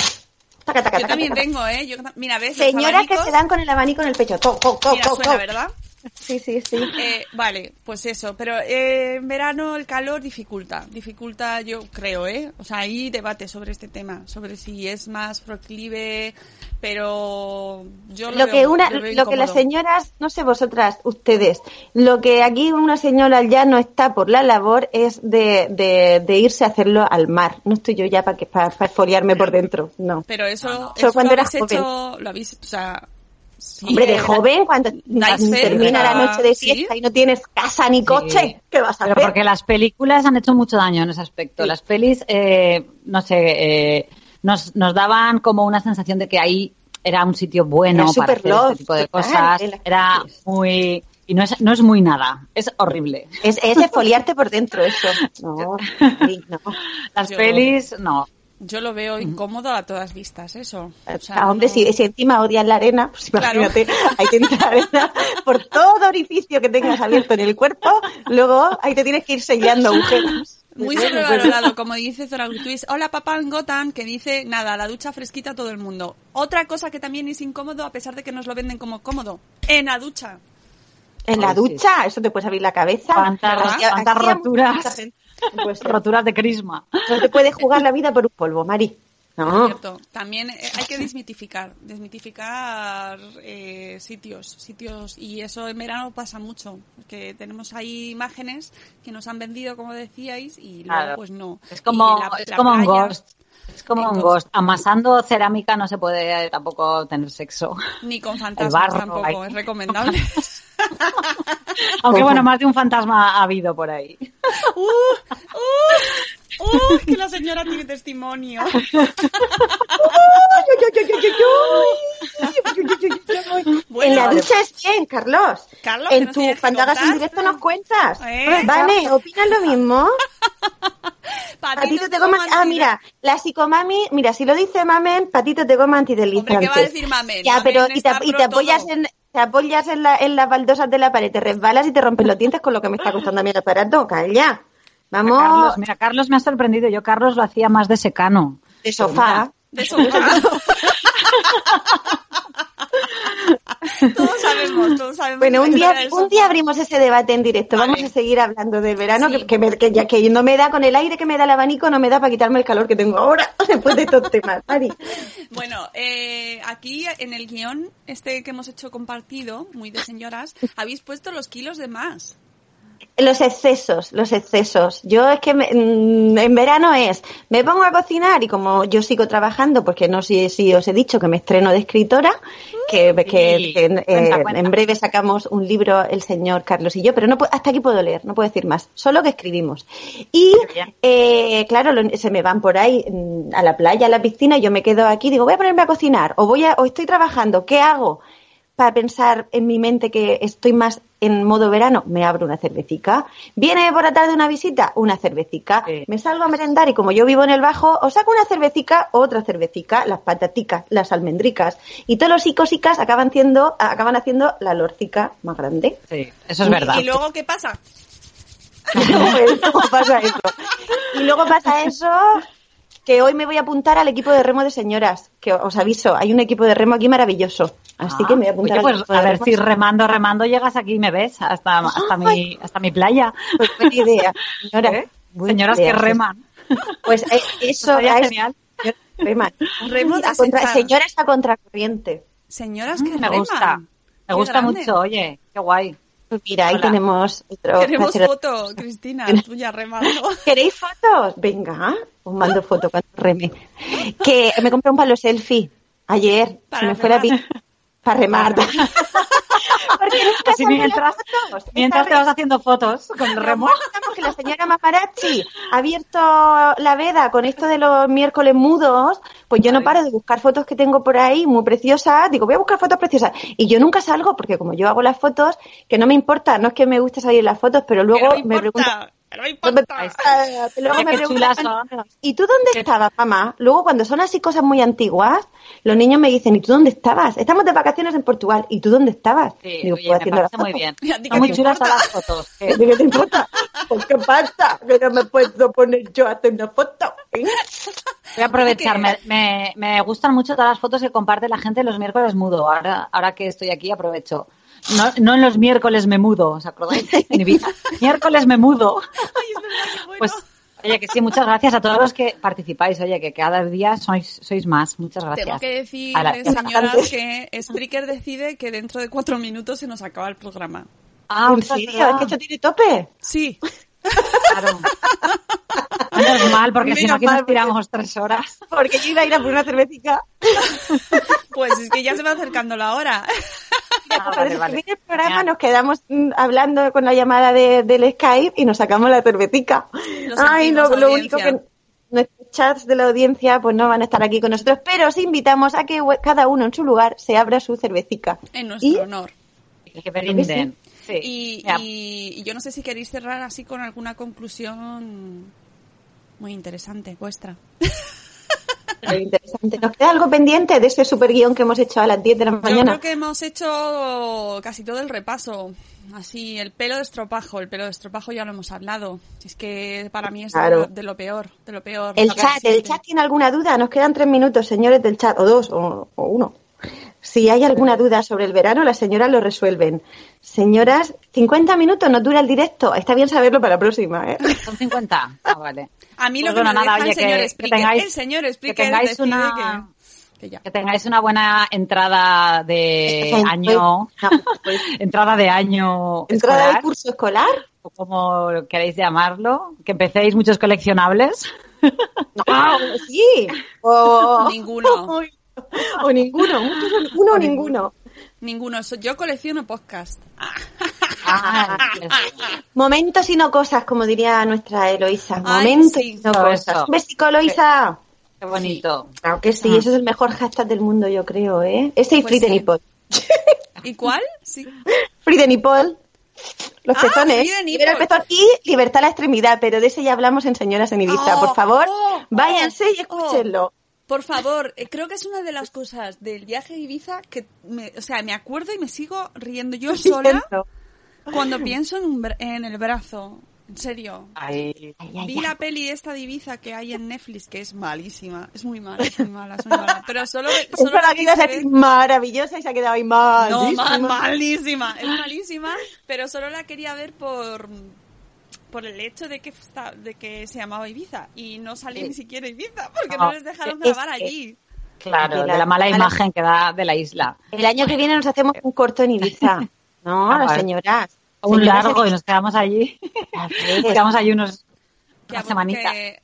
[0.64, 1.42] Taca, taca, Yo taca, también taca.
[1.42, 1.88] tengo, ¿eh?
[1.88, 2.58] Yo, mira, ¿ves?
[2.58, 4.38] Los Señoras que se dan con el abanico en el pecho.
[4.40, 5.38] To, to, to, Mira, to, suena, to.
[5.38, 5.68] ¿verdad?
[6.14, 6.78] Sí, sí, sí.
[7.00, 12.52] Eh, vale, pues eso, pero eh, en verano el calor dificulta, dificulta yo creo, ¿eh?
[12.60, 16.34] O sea, hay debate sobre este tema, sobre si es más proclive,
[16.80, 21.00] pero yo lo, lo veo- que una lo lo que las señoras no sé vosotras
[21.04, 21.62] ustedes
[21.94, 26.38] lo que aquí una señora ya no está por la labor es de, de, de
[26.38, 29.92] irse a hacerlo al mar no estoy yo ya para que para, esfoliarme por dentro
[29.98, 33.08] no Pero eso, Eso eso cuando lo habéis hecho, lo habéis, o sea,
[33.58, 34.92] sí, hombre de joven cuando
[35.52, 36.72] termina la noche de ¿sí?
[36.74, 40.26] fiesta y no tienes casa ni coche qué vas a Pero hacer porque las películas
[40.26, 41.66] han hecho mucho daño en ese aspecto.
[41.66, 43.36] Las pelis, eh, no sé,
[43.98, 44.10] eh,
[44.44, 48.34] nos, nos daban como una sensación de que ahí era un sitio bueno Era para
[48.34, 49.62] hacer love, este tipo de total, cosas.
[49.84, 51.04] Era muy...
[51.30, 53.28] Y no es, no es muy nada, es horrible.
[53.44, 55.10] es, es esfoliarte por dentro eso
[55.44, 55.76] no,
[56.26, 56.58] sí, no.
[57.14, 58.28] Las Yo- pelis, no.
[58.60, 60.92] Yo lo veo incómodo a todas vistas, eso.
[61.06, 63.62] O sea, Ah, hombre, no- si, si encima odias la arena, pues Claro.
[63.62, 63.88] imagínate,
[64.18, 65.14] hay que entrar arena
[65.46, 67.90] por todo orificio que tengas abierto en el cuerpo,
[68.28, 70.56] luego ahí te tienes que ir sellando agujeros.
[70.76, 72.86] Muy Bueno, sobrevalorado, como dice Zora Gutwis.
[72.90, 76.16] Hola, papá en Gotham, que dice, nada, la ducha fresquita a todo el mundo.
[76.34, 79.40] Otra cosa que también es incómodo, a pesar de que nos lo venden como cómodo,
[79.68, 80.38] en la ducha.
[81.26, 81.62] En la Ay, sí.
[81.62, 83.14] ducha, eso te puedes abrir la cabeza.
[83.16, 84.98] A roturas.
[85.64, 86.86] Pues, Roturas de crisma.
[87.10, 88.98] no te puedes jugar la vida por un polvo, Mari.
[89.38, 89.68] No.
[89.68, 90.00] Cierto.
[90.12, 96.80] También eh, hay que desmitificar, desmitificar eh, sitios, sitios y eso en verano pasa mucho,
[97.08, 98.74] que tenemos ahí imágenes
[99.04, 101.16] que nos han vendido, como decíais, y luego Claro.
[101.18, 101.60] pues no.
[101.70, 103.30] Es como, la- es la como un ghost.
[103.76, 104.48] Es como un ghost.
[104.54, 107.76] Amasando cerámica no se puede tampoco tener sexo.
[108.02, 110.18] Ni con fantasmas barro, tampoco, hay- es recomendable.
[112.04, 114.18] Aunque bueno, más de un fantasma ha habido por ahí.
[114.76, 114.82] ¡Uh!
[114.82, 116.64] ¡Uh!
[116.64, 116.98] ¡Uh!
[117.06, 118.64] Que la señora tiene testimonio.
[123.90, 125.68] Bueno, en la ducha es bien, Carlos.
[125.82, 128.20] Carlos, ¿qué en tu fandagas en directo nos cuentas.
[128.26, 130.10] Eh, Vale, ¿opinas lo mismo?
[131.60, 132.46] Patito Patito te como coma...
[132.52, 136.60] Ah, mira, la psicomami, mira, si lo dice mamen, patito te coma antideslizante.
[136.60, 137.44] ¿qué va a decir mamen?
[137.44, 138.10] Ya, pero y te,
[138.44, 138.94] apoyas todo.
[138.94, 139.08] en
[139.38, 142.26] te apoyas en, la, en las baldosas de la pared, te resbalas y te rompes
[142.26, 144.08] los dientes con lo que me está costando a mí el aparato.
[144.08, 144.64] Calla.
[145.12, 146.90] Vamos, Carlos, mira, Carlos me ha sorprendido.
[146.90, 148.58] Yo Carlos lo hacía más de secano.
[148.84, 149.52] de sofá.
[149.70, 150.02] De sofá.
[154.16, 155.40] todos sabemos, todos sabemos.
[155.40, 157.78] Bueno, un día, un día abrimos ese debate en directo.
[157.78, 157.94] Vale.
[157.94, 159.38] Vamos a seguir hablando del verano, Sí.
[159.40, 161.44] que, que, me- que ya que no me da con el aire que me da
[161.46, 164.30] el abanico, no me da para quitarme el calor que tengo ahora, después de estos
[164.32, 164.90] temas, Mari.
[165.52, 171.02] Bueno, eh, aquí en el guion, este que hemos hecho compartido, muy de señoras, habéis
[171.02, 172.38] puesto los kilos de más.
[173.20, 175.02] Los excesos, los excesos.
[175.04, 179.02] Yo es que me- mm, en verano es, me pongo a cocinar y como yo
[179.02, 182.32] sigo trabajando, porque no sé si os he dicho que me estreno de escritora,
[182.90, 183.74] que, que- Sí.
[183.74, 184.60] que, Cuenta, cuenta.
[184.60, 188.02] en breve sacamos un libro el señor Carlos y yo, pero no hasta aquí puedo
[188.04, 189.86] leer, no puedo decir más, solo que escribimos.
[190.32, 190.54] Y
[191.02, 194.58] eh, claro, lo- se me van por ahí mm, a la playa, a la piscina,
[194.58, 196.86] y yo me quedo aquí, digo, voy a ponerme a cocinar, o voy a, o
[196.86, 198.20] estoy trabajando, ¿qué hago?
[198.78, 203.26] Para pensar en mi mente que estoy más en modo verano, me abro una cervecica.
[203.56, 205.84] Viene por la tarde una visita, una cervecica.
[205.84, 206.04] Sí.
[206.06, 209.10] Me salgo a merendar y como yo vivo en el bajo, os saco una cervecica,
[209.14, 211.80] otra cervecica, las pataticas, las almendricas.
[212.06, 215.98] Y todos los icosicas acaban haciendo, acaban haciendo la lorcica más grande.
[216.08, 217.00] Sí, eso es verdad.
[217.00, 217.80] ¿Y luego qué pasa?
[218.94, 220.40] Y luego pasa eso.
[221.16, 222.08] Y luego pasa eso
[223.08, 226.14] que hoy me voy a apuntar al equipo de remo de señoras, que os aviso,
[226.14, 227.78] hay un equipo de remo aquí maravilloso.
[227.98, 229.46] Así que me voy a apuntar Oye, al pues equipo de a ver remo.
[229.46, 233.34] si remando, remando llegas aquí y me ves hasta, hasta, mi, hasta mi playa.
[233.56, 234.34] Pues buena idea,
[234.70, 234.90] señora.
[234.92, 235.10] ¿Eh?
[235.32, 235.94] Buena Señoras idea.
[235.94, 236.44] que reman.
[237.02, 238.54] Pues eh, eso a eso- genial.
[239.18, 239.54] reman.
[239.88, 242.26] Remo A contra- señoras a contracorriente.
[242.50, 243.40] Señoras que Mm, me reman.
[243.40, 243.78] gusta.
[243.78, 243.86] Me
[244.28, 244.80] Qué gusta grande.
[244.82, 245.96] mucho, oye, qué guay.
[246.28, 246.82] Pues mira, ahí Hola.
[246.84, 250.10] tenemos otro Queremos foto, Cristina, tuya remando.
[250.44, 251.34] ¿Queréis fotos?
[251.38, 251.96] Venga,
[252.28, 253.52] os mando foto cuando reme.
[254.24, 255.70] Que me compré un palo selfie
[256.08, 256.60] ayer.
[256.70, 257.38] Para se me fue la remar.
[257.40, 257.46] pi-
[258.04, 258.56] Para remar.
[260.00, 261.66] Porque nunca Así mientras, fotos.
[261.74, 263.68] mientras te vas haciendo fotos con el remo.
[263.86, 266.20] estamos que la señora Mamarachi ha abierto
[266.78, 270.66] la veda con esto de los miércoles mudos, pues yo no paro de buscar fotos
[270.66, 272.30] que tengo por ahí muy preciosas.
[272.32, 273.32] Digo, voy a buscar fotos preciosas.
[273.58, 275.58] Y yo nunca salgo porque como yo hago las fotos,
[275.88, 278.36] que no me importa, no es que me guste salir en las fotos, pero luego
[278.46, 279.10] me preguntan...
[279.36, 279.94] no importa.
[280.78, 281.56] Luego me preguntan.
[282.22, 283.56] ¿y tú dónde estabas, mamá?
[283.58, 285.48] Luego, cuando son así cosas muy antiguas,
[285.84, 287.38] los niños me dicen, ¿y tú dónde estabas?
[287.38, 289.54] Estamos de vacaciones en Portugal, ¿y tú dónde estabas?
[289.62, 290.96] Sí, Digo, oye, pues me parece muy bien.
[291.02, 292.48] ¿Y a ti qué Son muy te chulas las fotos.
[292.62, 292.74] ¿eh?
[292.78, 293.50] ¿Qué te importa?
[293.88, 294.80] Pues, ¿qué pasa?
[294.88, 297.14] Que no me puedo poner yo a hacer una foto.
[297.34, 297.44] ¿eh?
[298.36, 298.98] Voy a aprovechar.
[299.00, 302.70] Me, me, me gustan mucho todas las fotos que comparte la gente los miércoles mudo.
[302.70, 304.48] Ahora, ahora que estoy aquí aprovecho.
[304.96, 307.08] No, no en los miércoles me mudo, ¿os acordáis?
[307.14, 307.68] En Ibiza.
[308.02, 309.02] miércoles me mudo.
[309.02, 310.20] Ay, es verdad, qué bueno.
[310.20, 310.34] Pues,
[310.84, 313.00] oye, que sí, muchas gracias a todos los que participáis.
[313.02, 315.00] Oye, que cada día sois, sois más.
[315.00, 315.46] Muchas gracias.
[315.46, 320.02] Tengo que decir, la- señoras, que Spreaker decide que dentro de cuatro minutos se nos
[320.02, 320.86] acaba el programa.
[321.30, 321.90] Ah, ¿En serio?
[322.10, 323.10] ¿Es que esto tiene tope?
[323.20, 323.60] Sí,
[324.54, 324.80] Claro.
[326.16, 328.58] Menos mal, porque si no aquí nos tiramos tres horas.
[328.70, 330.22] Porque yo iba a ir a por una cervecita.
[331.52, 333.26] pues es que ya se va acercando la hora.
[334.10, 334.84] Ah, vale, se vale.
[334.88, 339.10] el programa nos quedamos mm, hablando con la llamada de, del Skype y nos sacamos
[339.10, 339.88] la cervecita.
[340.28, 341.60] Lo Ay, lo, lo único que
[342.10, 345.18] nuestros chats de la audiencia pues no van a estar aquí con nosotros, pero os
[345.18, 348.40] invitamos a que cada uno en su lugar se abra su cervecica.
[348.54, 349.32] En nuestro Y- honor.
[350.04, 350.76] Que brinden.
[351.08, 351.20] Sí.
[351.24, 355.46] Y, Mira, y- y yo no sé si queréis cerrar así con alguna conclusión
[356.40, 357.56] muy interesante vuestra.
[359.02, 359.78] Interesante.
[359.80, 362.46] ¿Nos queda algo pendiente de ese super guion que hemos hecho a las 10 de
[362.46, 362.84] la Yo mañana?
[362.94, 365.72] creo que hemos hecho casi todo el repaso.
[366.14, 367.60] Así, el pelo de estropajo.
[367.60, 369.20] El pelo de estropajo ya lo hemos hablado.
[369.44, 370.80] Es que para mí es de Claro.
[370.82, 371.50] lo- de, lo peor.
[371.66, 372.14] De lo peor.
[372.18, 373.78] El chat, ¿el chat tiene alguna duda?
[373.78, 376.54] Nos quedan tres minutos, señores del chat, o dos, o, o uno.
[377.22, 380.02] Si hay alguna duda sobre el verano, las señoras lo resuelven.
[380.40, 382.94] Señoras, 50 minutos nos dura el directo.
[382.96, 384.38] Está bien saberlo para la próxima, ¿eh?
[384.64, 385.40] Son 50.
[385.44, 385.90] Ah, vale.
[386.18, 387.78] A mí Pues lo que bueno, me nada, deja oye, que- señor que Spreaker.
[387.80, 389.88] tengáis- el señor que tengáis una-
[390.36, 390.60] que, que ya.
[390.60, 394.10] Que tengáis una buena entrada de Gente, año, no,
[394.64, 397.66] pues, entrada de año Entrada escolar, del curso escolar.
[397.82, 401.52] o como queréis llamarlo, que empecéis muchos coleccionables.
[402.48, 403.48] Ah, sí.
[403.82, 404.90] O, Ninguno.
[406.04, 406.62] o ninguno.
[406.62, 407.94] Muchos Uno o ninguno.
[408.42, 408.80] Ninguno.
[409.00, 410.22] Yo colecciono podcast.
[411.26, 411.78] Ah,
[412.74, 415.42] Momentos y no cosas, como diría nuestra Eloisa.
[415.46, 416.12] Ay, Momentos sí.
[416.12, 416.84] y no cosas.
[416.88, 418.00] Un besico, Eloisa.
[418.40, 419.10] qué bonito.
[419.22, 419.78] Claro que sí, Ah.
[419.80, 421.92] ese es el mejor hashtag del mundo, yo creo, ¿eh?
[421.96, 422.50] Ese y Pues Free sí.
[422.52, 422.80] Nipple.
[423.84, 424.22] ¿Y cuál?
[424.44, 424.68] Sí.
[425.22, 425.96] Free Nipple.
[426.84, 427.48] Los Ah, pezones.
[427.66, 431.02] Libera el pezón y libertad la extremidad, pero de ese ya hablamos en Señoras en
[431.02, 431.38] Ibiza.
[431.38, 433.74] Oh, Por favor, oh, váyanse y oh, escúchenlo.
[434.08, 437.46] Por favor, eh, creo que es una de las cosas del viaje a Ibiza que,
[437.64, 440.44] me, o sea, me acuerdo y me sigo riendo yo sola
[441.26, 443.42] cuando pienso en, un en el brazo.
[443.70, 444.30] En serio.
[444.34, 447.74] Ay, Ay, ay, Vi la peli esta de Ibiza que hay en Netflix, que es
[447.74, 448.50] malísima.
[448.54, 450.04] Es muy mala, es muy mala, es muy mala.
[450.08, 453.52] Pero solo, solo la quise ver- maravillosa y se ha quedado ahí mal.
[453.52, 454.96] No, ma- malísima.
[455.02, 457.68] Es malísima, pero solo la quería ver por
[458.72, 462.14] por el hecho de que esta- de que se llamaba Ibiza y no salí ni
[462.14, 464.58] siquiera Ibiza porque no, No, les dejaron grabar allí.
[465.00, 467.38] claro, De la- de la mala imagen que da de la isla.
[467.52, 469.60] El año que viene nos hacemos un corto en Ibiza.
[470.04, 470.60] No, Ah, las vale.
[470.62, 471.18] señoras.
[471.42, 472.98] Un Señoras largo y nos quedamos allí.
[473.34, 474.64] Nos quedamos allí unos,
[475.28, 475.62] Que una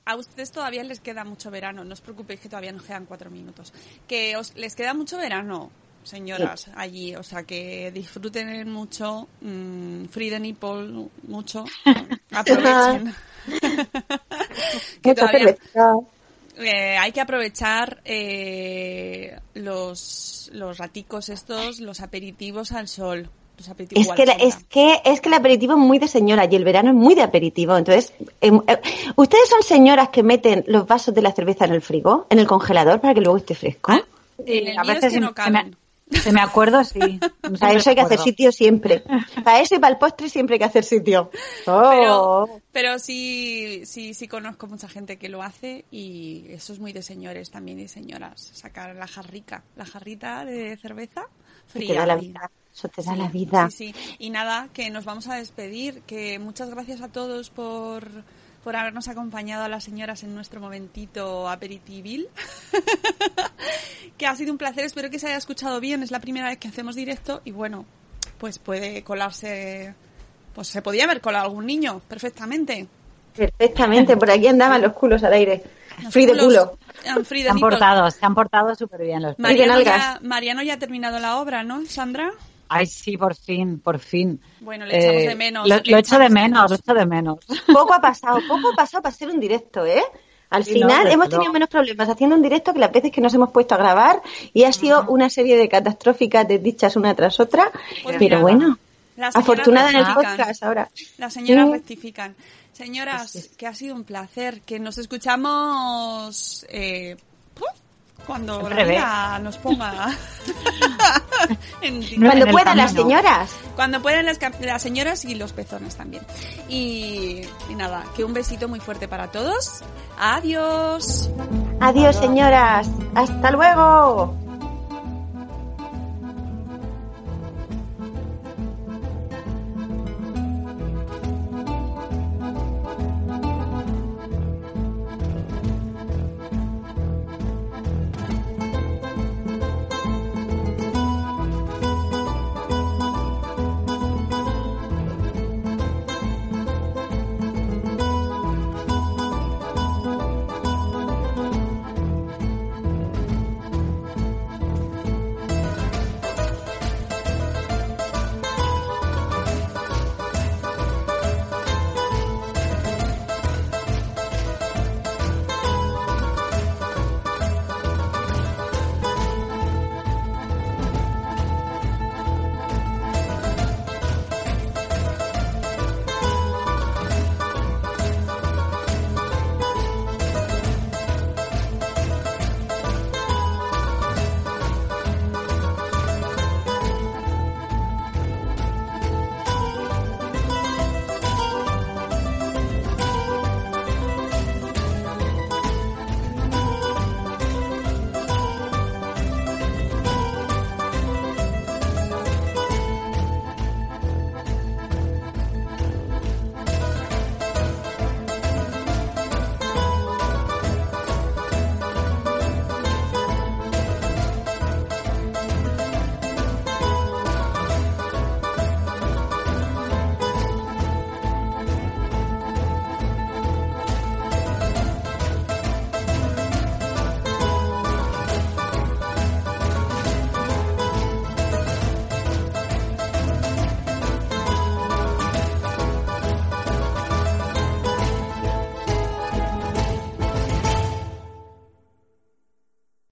[0.06, 3.06] a, a ustedes todavía les queda mucho verano, no os preocupéis que todavía nos quedan
[3.06, 3.74] cuatro minutos.
[4.08, 5.70] Que os les queda mucho verano,
[6.04, 11.66] señoras, allí, o sea que disfruten mucho, mm, free the nipple mucho,
[12.32, 13.14] aprovechen.
[15.02, 15.56] que todavía,
[16.58, 23.30] eh, hay que aprovechar eh, los, los raticos estos, los aperitivos al sol.
[23.58, 26.08] Los aperitivos Es al que, la- es, que, es que el aperitivo es muy de
[26.08, 27.78] señora y el verano es muy de aperitivo.
[27.78, 28.80] Entonces, em, eh,
[29.16, 32.48] ¿ustedes son señoras que meten los vasos de la cerveza en el frigo, en el
[32.48, 33.94] congelador, para que luego esté fresco?
[34.46, 35.76] El a es veces que no caben.
[36.12, 37.00] Se me acuerdo, sí.
[37.60, 39.04] Para eso hay que hacer sitio siempre.
[39.44, 41.30] Para eso y para el postre siempre hay que hacer sitio.
[41.66, 41.90] Oh.
[41.90, 46.94] Pero, pero sí, sí, sí conozco mucha gente que lo hace y eso es muy
[46.94, 48.52] de señores también y señoras.
[48.54, 51.26] Sacar la jarrica, la jarrita de cerveza
[51.72, 52.00] Te fría.
[52.02, 52.52] da la vida.
[52.74, 53.70] Eso te da Sí, la vida.
[53.70, 54.16] Sí, sí.
[54.20, 56.02] Y nada, que nos vamos a despedir.
[56.02, 58.24] Que muchas gracias a todos por,
[58.64, 62.28] por habernos acompañado a las señoras en nuestro momentito aperitivil.
[64.18, 64.86] que ha sido un placer.
[64.86, 66.04] Espero que se haya escuchado bien.
[66.04, 67.86] Es la primera vez que hacemos directo y bueno,
[68.38, 69.94] pues puede colarse.
[70.56, 72.88] Pues se podía haber colado algún niño perfectamente.
[73.36, 75.64] Perfectamente, por aquí andaban los culos al aire.
[76.04, 76.78] Los Free de culos- culo.
[77.04, 80.20] eh, free Se de han portado, se han portado súper bien los de Mariano ya.
[80.22, 82.32] Mariano ya ha terminado la obra, ¿no, Sandra?
[82.70, 84.40] Ay, sí, por fin, por fin.
[84.62, 86.70] Bueno, le echamos de menos, Lo, lo echo de menos, menos.
[86.72, 87.38] lo echo de menos.
[87.68, 90.02] Poco ha pasado, poco ha pasado para hacer un directo, ¿eh?
[90.50, 93.34] Al Sí, final hemos tenido menos problemas haciendo un directo que las veces que nos
[93.34, 94.22] hemos puesto a grabar
[94.54, 97.72] y ha sido una serie de catastróficas desdichas una tras otra.
[98.04, 98.78] Pues pero mira, bueno,
[99.34, 100.90] afortunada en el podcast ahora.
[101.18, 101.74] Las señoras Sí.
[101.74, 102.36] rectifican.
[102.72, 107.18] Señoras, que ha sido un placer, que nos escuchamos eh.
[108.26, 110.10] Cuando la vida nos ponga
[111.82, 113.52] en Cuando puedan las señoras.
[113.76, 116.24] cuando puedan las, cap- las señoras y los pezones también.
[116.70, 119.82] Y, y nada, que un besito muy fuerte para todos.
[120.20, 121.30] Adiós.
[121.82, 122.90] Adiós, señoras.
[123.16, 124.36] Hasta luego.